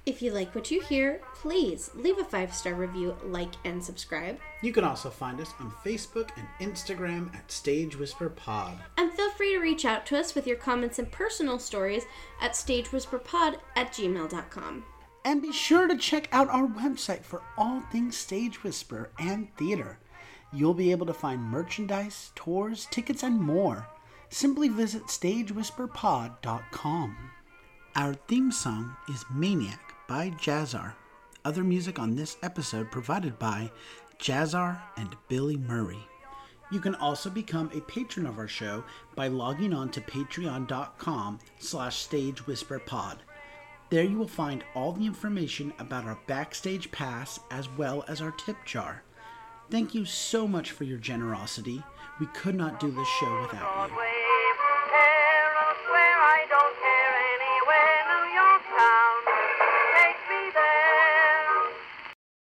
If 0.05 0.23
you 0.23 0.33
like 0.33 0.55
what 0.55 0.71
you 0.71 0.81
hear, 0.81 1.21
please 1.35 1.91
leave 1.95 2.19
a 2.19 2.25
five 2.25 2.55
star 2.55 2.75
review, 2.75 3.15
like, 3.23 3.53
and 3.65 3.85
subscribe. 3.85 4.39
You 4.63 4.73
can 4.73 4.83
also 4.83 5.11
find 5.11 5.39
us 5.41 5.53
on 5.61 5.71
Facebook 5.85 6.31
and 6.37 6.73
Instagram 6.73 7.33
at 7.37 7.53
Stage 7.53 7.99
Whisper 7.99 8.31
Pod. 8.31 8.79
And 8.97 9.13
feel 9.13 9.31
free 9.31 9.53
to 9.53 9.59
reach 9.59 9.85
out 9.85 10.07
to 10.07 10.19
us 10.19 10.35
with 10.35 10.47
your 10.47 10.57
comments 10.57 10.99
and 10.99 11.13
personal 11.13 11.59
stories 11.59 12.05
at 12.41 12.53
stagewhisperpod 12.53 13.57
at 13.77 13.93
gmail.com. 13.93 14.85
And 15.27 15.43
be 15.43 15.51
sure 15.51 15.89
to 15.89 15.99
check 15.99 16.29
out 16.31 16.49
our 16.51 16.69
website 16.69 17.25
for 17.25 17.43
all 17.59 17.81
things 17.81 18.17
Stage 18.17 18.63
Whisper 18.63 19.11
and 19.19 19.53
theater. 19.57 19.99
You'll 20.53 20.73
be 20.73 20.93
able 20.93 21.07
to 21.07 21.13
find 21.13 21.43
merchandise, 21.43 22.31
tours, 22.37 22.87
tickets, 22.93 23.25
and 23.25 23.41
more. 23.41 23.89
Simply 24.29 24.69
visit 24.69 25.09
stagewhisperpod.com. 25.09 27.17
Our 27.97 28.15
theme 28.15 28.53
song 28.53 28.97
is 29.09 29.25
Maniac 29.35 29.95
by 30.07 30.31
Jazzar. 30.31 30.95
Other 31.45 31.65
music 31.65 31.99
on 31.99 32.15
this 32.15 32.37
episode 32.45 32.93
provided 32.93 33.37
by 33.37 33.73
Jazzar 34.21 34.81
and 34.97 35.17
Billy 35.27 35.57
Murray. 35.57 36.07
You 36.71 36.79
can 36.79 36.95
also 36.95 37.31
become 37.31 37.69
a 37.75 37.81
patron 37.81 38.27
of 38.27 38.39
our 38.39 38.47
show 38.47 38.85
by 39.17 39.27
logging 39.27 39.73
on 39.73 39.91
to 39.91 40.01
patreon.com 40.01 41.41
slash 41.59 42.07
stagewhisperpod. 42.07 43.17
There 43.89 44.03
you 44.03 44.19
will 44.19 44.27
find 44.27 44.65
all 44.75 44.93
the 44.93 45.07
information 45.07 45.73
about 45.79 46.05
our 46.05 46.19
backstage 46.27 46.91
pass 46.91 47.39
as 47.51 47.69
well 47.69 48.05
as 48.09 48.21
our 48.21 48.33
tip 48.33 48.57
jar. 48.65 49.05
Thank 49.71 49.95
you 49.95 50.05
so 50.05 50.49
much 50.49 50.73
for 50.73 50.85
your 50.85 50.99
generosity. 50.99 51.83
We 52.19 52.27
could 52.27 52.57
not 52.57 52.81
do 52.81 52.91
this 52.91 53.09
show 53.09 53.41
without 53.43 53.91
you. 53.91 54.26